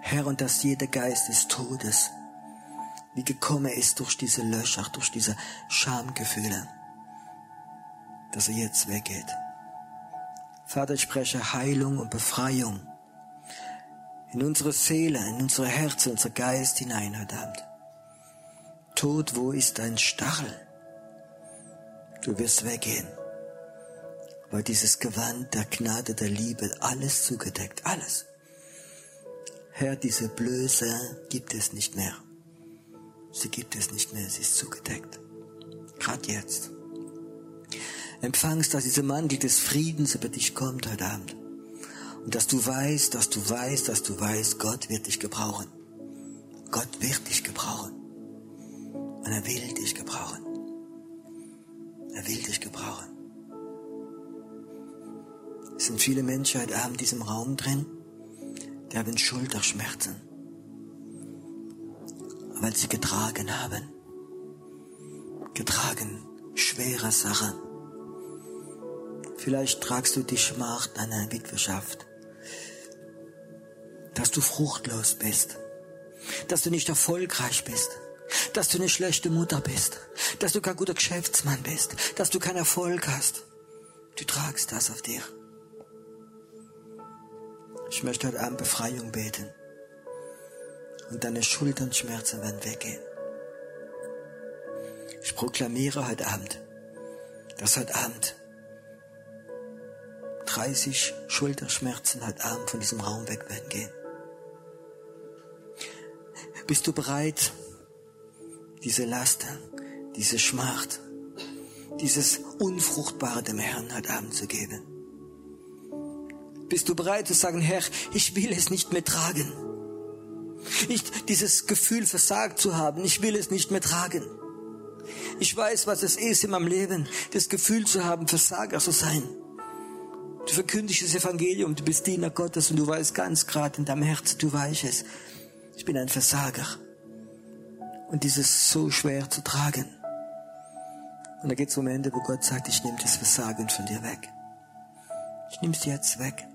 [0.03, 2.11] Herr, und dass jeder Geist des Todes,
[3.15, 5.37] wie gekommen ist durch diese Löcher, durch diese
[5.69, 6.69] Schamgefühle,
[8.33, 9.27] dass er jetzt weggeht.
[10.67, 12.81] Vater, ich spreche Heilung und Befreiung
[14.33, 17.65] in unsere Seele, in unsere Herzen, unser Geist hinein, heute Abend.
[18.97, 20.53] Tod, wo ist dein Stachel?
[22.23, 23.07] Du wirst weggehen,
[24.51, 28.27] weil dieses Gewand der Gnade, der Liebe, alles zugedeckt, alles.
[29.73, 32.15] Herr, diese Blöße gibt es nicht mehr.
[33.35, 35.19] Sie gibt es nicht mehr, sie ist zugedeckt.
[35.99, 36.71] Gerade jetzt
[38.23, 41.37] empfangst, dass dieser Mantel des Friedens über dich kommt heute Abend.
[42.25, 45.67] Und dass du weißt, dass du weißt, dass du weißt, Gott wird dich gebrauchen.
[46.71, 47.93] Gott wird dich gebrauchen.
[47.93, 50.45] Und er will dich gebrauchen.
[52.15, 53.09] Er will dich gebrauchen.
[55.77, 57.85] Es sind viele Menschen heute Abend in diesem Raum drin,
[58.93, 60.15] die haben Schulterschmerzen,
[62.65, 63.93] weil sie getragen haben.
[65.53, 67.53] Getragen, schwere Sachen
[69.37, 72.07] Vielleicht tragst du die Schmach deiner Witwerschaft.
[74.15, 75.59] Dass du fruchtlos bist.
[76.49, 77.91] Dass du nicht erfolgreich bist.
[78.55, 80.01] Dass du eine schlechte Mutter bist.
[80.39, 81.97] Dass du kein guter Geschäftsmann bist.
[82.17, 83.43] Dass du keinen Erfolg hast.
[84.17, 85.21] Du tragst das auf dir.
[87.91, 89.51] Ich möchte heute Abend Befreiung beten.
[91.11, 93.01] Und deine Schulternschmerzen werden weggehen.
[95.23, 96.61] Ich proklamiere heute Abend,
[97.59, 98.37] dass heute Abend
[100.47, 103.91] 30 Schulterschmerzen heute Abend von diesem Raum weg werden gehen.
[106.67, 107.53] Bist du bereit,
[108.83, 109.59] diese Laster,
[110.17, 111.01] diese Schmacht,
[112.01, 114.83] dieses Unfruchtbare dem Herrn heute Abend zu geben?
[116.69, 117.83] Bist du bereit zu sagen, Herr,
[118.13, 119.53] ich will es nicht mehr tragen?
[120.89, 124.23] Nicht dieses Gefühl versagt zu haben, ich will es nicht mehr tragen.
[125.39, 129.23] Ich weiß, was es ist in meinem Leben, das Gefühl zu haben, Versager zu sein.
[130.47, 134.03] Du verkündigst das Evangelium, du bist Diener Gottes und du weißt ganz gerade in deinem
[134.03, 135.05] Herzen, du weißt es,
[135.77, 136.67] ich bin ein Versager.
[138.09, 139.87] Und dieses so schwer zu tragen.
[141.43, 144.03] Und da geht es um Ende, wo Gott sagt, ich nehme das Versagen von dir
[144.03, 144.29] weg.
[145.51, 146.47] Ich nehme sie jetzt weg.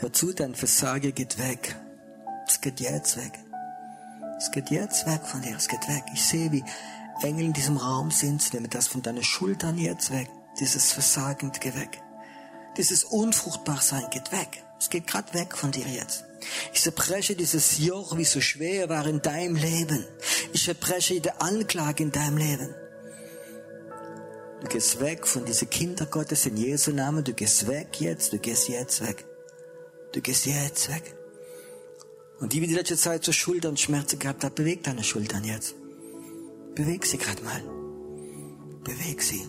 [0.00, 1.76] Hör zu, dein Versage geht weg.
[2.48, 3.38] Es geht jetzt weg.
[4.38, 5.54] Es geht jetzt weg von dir.
[5.54, 6.04] Es geht weg.
[6.14, 6.64] Ich sehe, wie
[7.22, 8.54] Engel in diesem Raum sind.
[8.54, 10.30] Nehme das von deinen Schultern jetzt weg.
[10.58, 12.00] Dieses Versagen geht weg.
[12.78, 14.64] Dieses Unfruchtbarsein geht weg.
[14.78, 16.24] Es geht gerade weg von dir jetzt.
[16.72, 20.06] Ich zerbreche dieses Joch, wie so schwer war in deinem Leben.
[20.54, 22.74] Ich zerbreche jede Anklage in deinem Leben.
[24.62, 27.22] Du gehst weg von diesen Kinder Gottes in Jesu Namen.
[27.22, 28.32] Du gehst weg jetzt.
[28.32, 29.26] Du gehst jetzt weg.
[30.12, 31.14] Du gehst jetzt weg.
[32.40, 35.74] Und die, die die letzte Zeit so Schulternschmerzen gehabt hat, beweg deine Schultern jetzt.
[36.74, 37.62] Beweg sie gerade mal.
[38.82, 39.46] Beweg sie.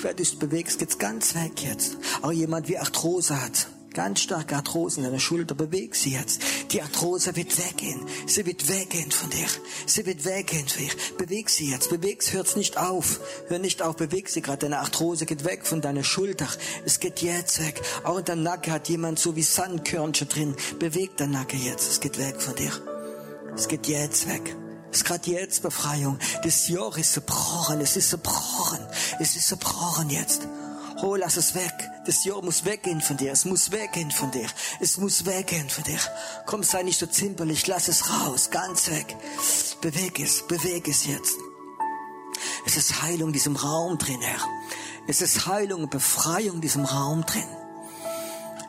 [0.00, 1.96] Wer dich bewegst, geht's ganz weg jetzt.
[2.22, 6.40] Auch jemand wie Arthrose hat ganz starke Arthrose in deiner Schulter, beweg sie jetzt.
[6.72, 8.00] Die Arthrose wird weggehen.
[8.26, 9.46] Sie wird weggehen von dir.
[9.86, 10.92] Sie wird weggehen von dir.
[11.18, 11.90] Beweg sie jetzt.
[11.90, 13.20] Beweg sie, hört's nicht auf.
[13.48, 14.58] Hör nicht auf, beweg sie gerade.
[14.58, 16.48] Deine Arthrose geht weg von deiner Schulter.
[16.84, 17.80] Es geht jetzt weg.
[18.04, 20.56] Auch in deinem Nacken hat jemand so wie Sandkörnchen drin.
[20.78, 21.90] Beweg dein Nacken jetzt.
[21.90, 22.72] Es geht weg von dir.
[23.54, 24.56] Es geht jetzt weg.
[24.90, 26.18] Es ist gerade jetzt Befreiung.
[26.44, 27.80] Das Joch ist zerbrochen.
[27.80, 28.78] Es ist zerbrochen.
[29.20, 30.48] Es ist zerbrochen jetzt.
[31.00, 31.72] Oh, lass es weg.
[32.06, 33.30] Das Jahr muss weggehen von dir.
[33.32, 34.48] Es muss weggehen von dir.
[34.80, 35.98] Es muss weggehen von dir.
[36.44, 37.66] Komm, sei nicht so zimperlich.
[37.68, 38.50] Lass es raus.
[38.50, 39.16] Ganz weg.
[39.80, 40.46] Beweg es.
[40.48, 41.36] Beweg es jetzt.
[42.66, 44.40] Es ist Heilung in diesem Raum drin, Herr.
[45.06, 47.48] Es ist Heilung und Befreiung in diesem Raum drin.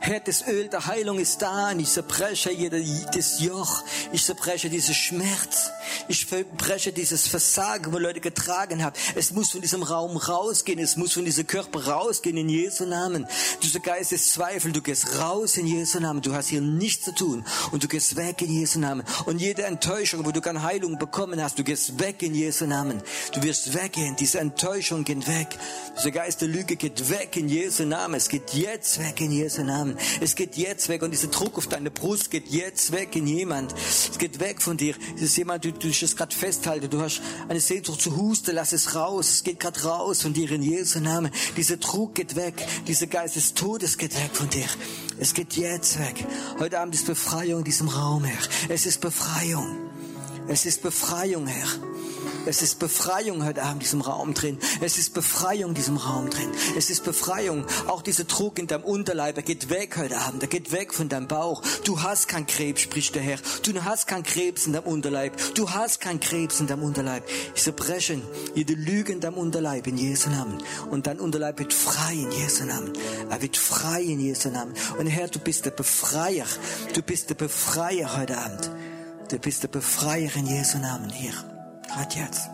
[0.01, 3.83] Herr, das Öl der Heilung ist da und ich zerbreche jedes Joch.
[4.13, 5.71] Ich zerbreche diesen Schmerz.
[6.07, 8.95] Ich zerbreche dieses Versagen, wo Leute getragen haben.
[9.15, 10.79] Es muss von diesem Raum rausgehen.
[10.79, 13.27] Es muss von diesem Körper rausgehen in Jesu Namen.
[13.61, 14.71] Dieser Geist ist Zweifel.
[14.71, 16.21] Du gehst raus in Jesu Namen.
[16.21, 17.45] Du hast hier nichts zu tun.
[17.71, 19.03] Und du gehst weg in Jesu Namen.
[19.25, 23.01] Und jede Enttäuschung, wo du keine Heilung bekommen hast, du gehst weg in Jesu Namen.
[23.33, 24.15] Du wirst weggehen.
[24.15, 25.49] Diese Enttäuschung geht weg.
[25.97, 28.15] Dieser Geist der Lüge geht weg in Jesu Namen.
[28.15, 29.88] Es geht jetzt weg in Jesu Namen.
[29.89, 29.97] Namen.
[30.21, 33.73] Es geht jetzt weg und dieser Druck auf deine Brust geht jetzt weg in jemand.
[33.77, 34.95] Es geht weg von dir.
[35.15, 36.89] Es ist jemand, du, du es gerade festhalten.
[36.89, 39.29] Du hast eine Sehnsucht zu husten, lass es raus.
[39.29, 41.31] Es geht gerade raus von dir in Jesu Namen.
[41.57, 42.65] Dieser Druck geht weg.
[42.87, 44.67] Dieser Geist des Todes geht weg von dir.
[45.19, 46.25] Es geht jetzt weg.
[46.59, 48.39] Heute Abend ist Befreiung in diesem Raum, Herr.
[48.69, 49.89] Es ist Befreiung.
[50.51, 51.67] Es ist Befreiung, Herr.
[52.47, 54.57] Es ist Befreiung heute Abend in diesem Raum drin.
[54.81, 56.49] Es ist Befreiung in diesem Raum drin.
[56.75, 57.67] Es ist Befreiung.
[57.85, 60.41] Auch dieser Druck in deinem Unterleib, er geht weg heute Abend.
[60.41, 61.61] Er geht weg von deinem Bauch.
[61.83, 63.37] Du hast keinen Krebs, spricht der Herr.
[63.61, 65.37] Du hast keinen Krebs in deinem Unterleib.
[65.53, 67.29] Du hast keinen Krebs in deinem Unterleib.
[67.53, 68.19] Ich zerbreche
[68.55, 70.57] jede Lüge in deinem Unterleib in Jesu Namen.
[70.89, 72.93] Und dein Unterleib wird frei in Jesu Namen.
[73.29, 74.73] Er wird frei in Jesu Namen.
[74.97, 76.47] Und Herr, du bist der Befreier.
[76.95, 78.71] Du bist der Befreier heute Abend.
[79.29, 81.33] Du bist der Befreier in Jesu Namen hier.
[81.87, 82.49] Gerade jetzt.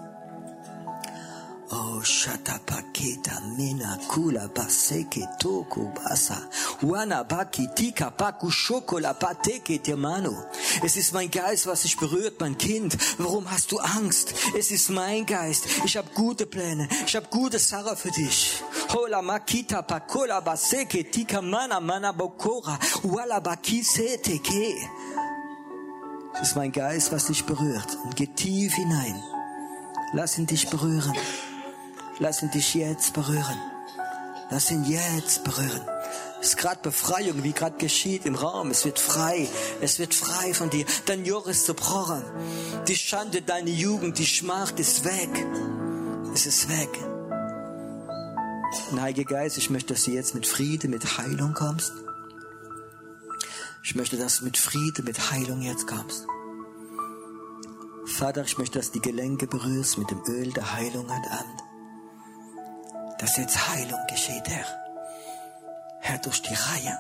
[1.72, 6.38] Oh, Shatapaketa, Mina, Kula, Baseke, Toku, Basa,
[6.82, 10.36] Wana, Baki, Tika, Paku, Schokola, Pateke, Temano.
[10.84, 12.98] Es ist mein Geist, was sich berührt, mein Kind.
[13.20, 14.34] Warum hast du Angst?
[14.58, 15.66] Es ist mein Geist.
[15.86, 16.90] Ich habe gute Pläne.
[17.08, 18.62] Ich habe gute Sache für dich.
[18.94, 24.76] Hola, Makita, Pakola, Baseke, Tika, Mana, Mana, Bokora, Wala, Baki, Seteke.
[26.36, 27.98] Es ist mein Geist, was dich berührt.
[28.04, 29.24] Und geh tief hinein.
[30.14, 31.14] Lass ihn dich berühren.
[32.20, 33.60] Lass ihn dich jetzt berühren.
[34.50, 35.82] Lass ihn jetzt berühren.
[36.42, 38.70] Es ist gerade Befreiung, wie gerade geschieht im Raum.
[38.70, 39.48] Es wird frei.
[39.82, 40.86] Es wird frei von dir.
[41.06, 42.24] Dein Joch ist zerbrochen.
[42.88, 45.48] Die Schande, deine Jugend, die Schmach ist weg.
[46.34, 46.90] Es ist weg.
[48.92, 51.94] Und Heiliger Geist, ich möchte, dass du jetzt mit Friede, mit Heilung kommst.
[53.88, 56.26] Ich möchte, dass du mit Friede, mit Heilung jetzt kommst.
[58.08, 61.62] Vater, ich möchte, dass du die Gelenke berührst mit dem Öl der Heilung heute Abend.
[63.20, 64.66] Dass jetzt Heilung geschieht, Herr.
[66.00, 66.98] Herr, durch die Reihe.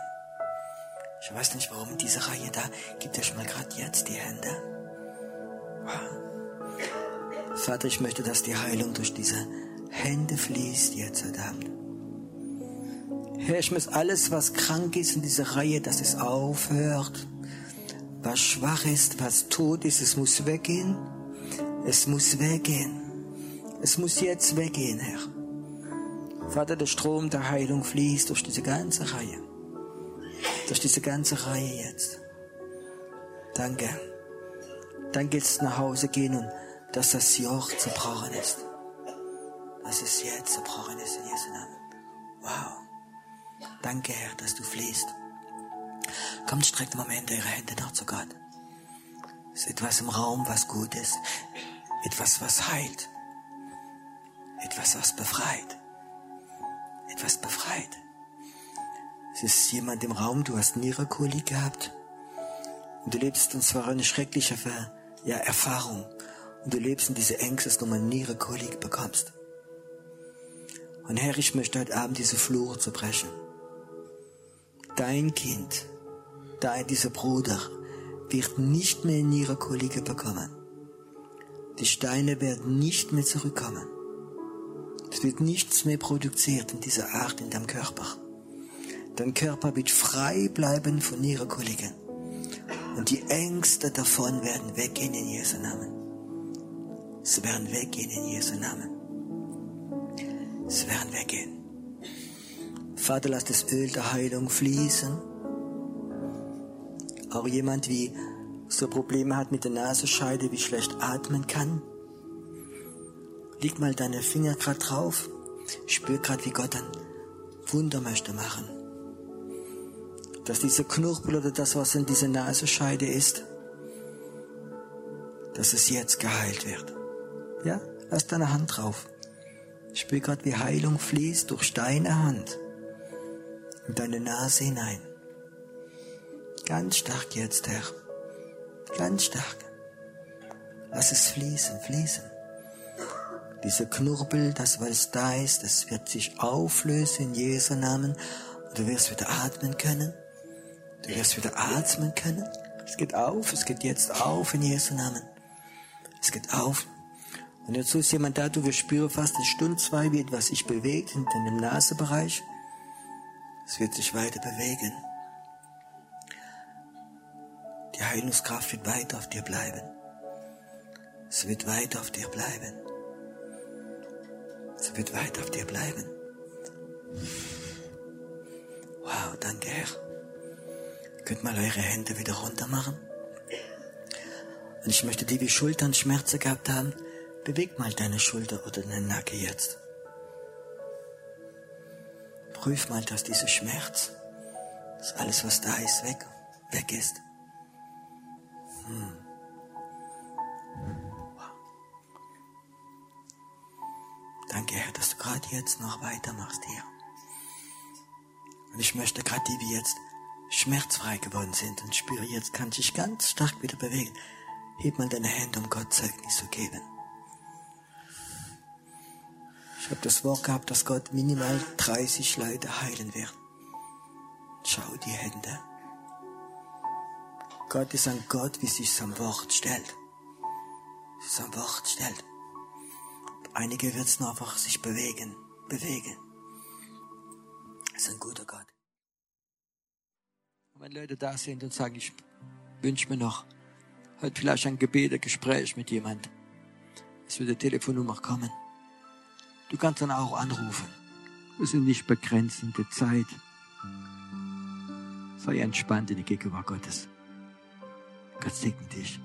[1.24, 2.62] Ich weiß nicht, warum diese Reihe da.
[3.00, 4.50] Gib schon mal gerade jetzt die Hände.
[5.86, 7.58] Wow.
[7.58, 9.48] Vater, ich möchte, dass die Heilung durch diese
[9.90, 11.75] Hände fließt jetzt Abend.
[13.40, 17.28] Herr, ich muss alles, was krank ist in dieser Reihe, dass es aufhört.
[18.22, 20.98] Was schwach ist, was tot ist, es muss weggehen.
[21.86, 23.02] Es muss weggehen.
[23.82, 25.20] Es muss jetzt weggehen, Herr.
[26.50, 29.42] Vater, der Strom der Heilung fließt durch diese ganze Reihe.
[30.68, 32.20] Durch diese ganze Reihe jetzt.
[33.54, 33.90] Danke.
[35.12, 36.50] Danke jetzt nach Hause gehen und
[36.94, 38.58] dass das Joch zerbrochen ist.
[39.84, 41.76] Dass es jetzt zerbrochen ist in Jesu Namen.
[42.42, 42.85] Wow.
[43.82, 45.08] Danke, Herr, dass du fließt.
[46.48, 48.28] Kommt, streckt im Moment eure Hände nach zu Gott.
[49.54, 51.16] Es ist etwas im Raum, was gut ist.
[52.04, 53.10] Etwas, was heilt.
[54.62, 55.78] Etwas, was befreit.
[57.08, 57.90] etwas befreit.
[59.34, 61.92] Es ist jemand im Raum, du hast Nierenkolik gehabt.
[63.04, 64.56] Und du lebst, und zwar eine schreckliche
[65.24, 66.06] ja, Erfahrung.
[66.64, 69.34] Und du lebst in diese Ängste, dass du mal Nierenkolik bekommst.
[71.08, 73.30] Und Herr, ich möchte heute Abend diese Flure zu brechen.
[74.96, 75.88] Dein Kind,
[76.62, 77.60] dein, dieser Bruder,
[78.30, 80.50] wird nicht mehr Nierenkolik bekommen.
[81.80, 83.86] Die Steine werden nicht mehr zurückkommen.
[85.12, 88.06] Es wird nichts mehr produziert in dieser Art in deinem Körper.
[89.18, 91.92] Dein Körper wird frei bleiben von Nierenkolik.
[92.96, 95.92] Und die Ängste davon werden weggehen in Jesu Namen.
[97.24, 98.90] Sie werden weggehen in Jesu Namen.
[100.68, 101.55] Sie werden weggehen.
[103.06, 105.16] Vater, lass das Öl der Heilung fließen.
[107.30, 108.12] Auch jemand, wie
[108.68, 111.84] so Probleme hat mit der Nasenscheide, wie schlecht atmen kann.
[113.62, 115.30] Leg mal deine Finger grad drauf.
[115.86, 116.88] Spür grad, wie Gott ein
[117.68, 118.68] Wunder möchte machen.
[120.46, 123.44] Dass diese Knurbel oder das, was in dieser Nasenscheide ist,
[125.54, 126.92] dass es jetzt geheilt wird.
[127.66, 127.80] Ja,
[128.10, 129.06] lass deine Hand drauf.
[129.94, 132.58] Spür grad, wie Heilung fließt durch deine Hand
[133.88, 135.00] in deine Nase hinein.
[136.66, 137.84] Ganz stark jetzt, Herr.
[138.98, 139.58] Ganz stark.
[140.92, 142.24] Lass es fließen, fließen.
[143.64, 148.16] Diese Knurbel, das, was da ist, das wird sich auflösen in Jesu Namen.
[148.70, 150.14] Und du wirst wieder atmen können.
[151.04, 152.48] Du wirst wieder atmen können.
[152.86, 155.22] Es geht auf, es geht jetzt auf in Jesu Namen.
[156.22, 156.88] Es geht auf.
[157.68, 160.66] Und jetzt ist jemand da, du wirst spüren fast eine Stunde, zwei, wie etwas sich
[160.66, 162.42] bewegt in deinem Nasebereich.
[163.68, 164.94] Es wird sich weiter bewegen.
[167.96, 169.82] Die Heilungskraft wird weiter auf dir bleiben.
[171.30, 172.74] Es wird weiter auf dir bleiben.
[174.78, 176.06] Es wird weiter auf dir bleiben.
[179.04, 179.88] Wow, danke Herr.
[181.26, 182.96] Könnt mal eure Hände wieder runter machen.
[184.84, 186.94] Und ich möchte die, die Schultern Schmerzen gehabt haben,
[187.44, 189.80] beweg mal deine Schulter oder deinen Nacken jetzt.
[192.56, 194.12] Prüf mal, dass dieser Schmerz,
[194.98, 196.26] dass alles, was da ist, weg,
[196.72, 197.22] weg ist.
[198.88, 199.18] Hm.
[204.50, 206.84] Danke, Herr, dass du gerade jetzt noch weitermachst hier.
[208.74, 209.96] Und ich möchte gerade die, die jetzt
[210.50, 214.14] schmerzfrei geworden sind und spüre, jetzt kann sich ganz stark wieder bewegen.
[214.80, 216.82] Heb mal deine Hände, um Gott Zeugnis zu geben.
[219.86, 223.32] Ich habe das Wort gehabt, dass Gott minimal 30 Leute heilen wird.
[224.64, 225.60] Schau die Hände.
[227.70, 229.96] Gott ist ein Gott, wie sich sein Wort stellt.
[231.30, 232.26] Sein Wort stellt.
[233.54, 235.36] Einige wird es einfach sich bewegen,
[235.70, 236.18] bewegen.
[237.92, 238.66] Er ist ein guter Gott.
[240.74, 242.12] Und wenn Leute da sind und sagen, ich
[242.82, 243.46] wünsche mir noch
[244.20, 246.32] heute vielleicht ein Gebet, ein Gespräch mit jemandem,
[247.28, 248.50] es wird eine Telefonnummer kommen.
[249.70, 250.88] Du kannst dann auch anrufen.
[251.58, 252.06] Wir sind nicht
[252.78, 253.26] der Zeit.
[255.38, 257.08] Sei entspannt in die Gegenwart Gottes.
[258.42, 259.20] Gott segne dich.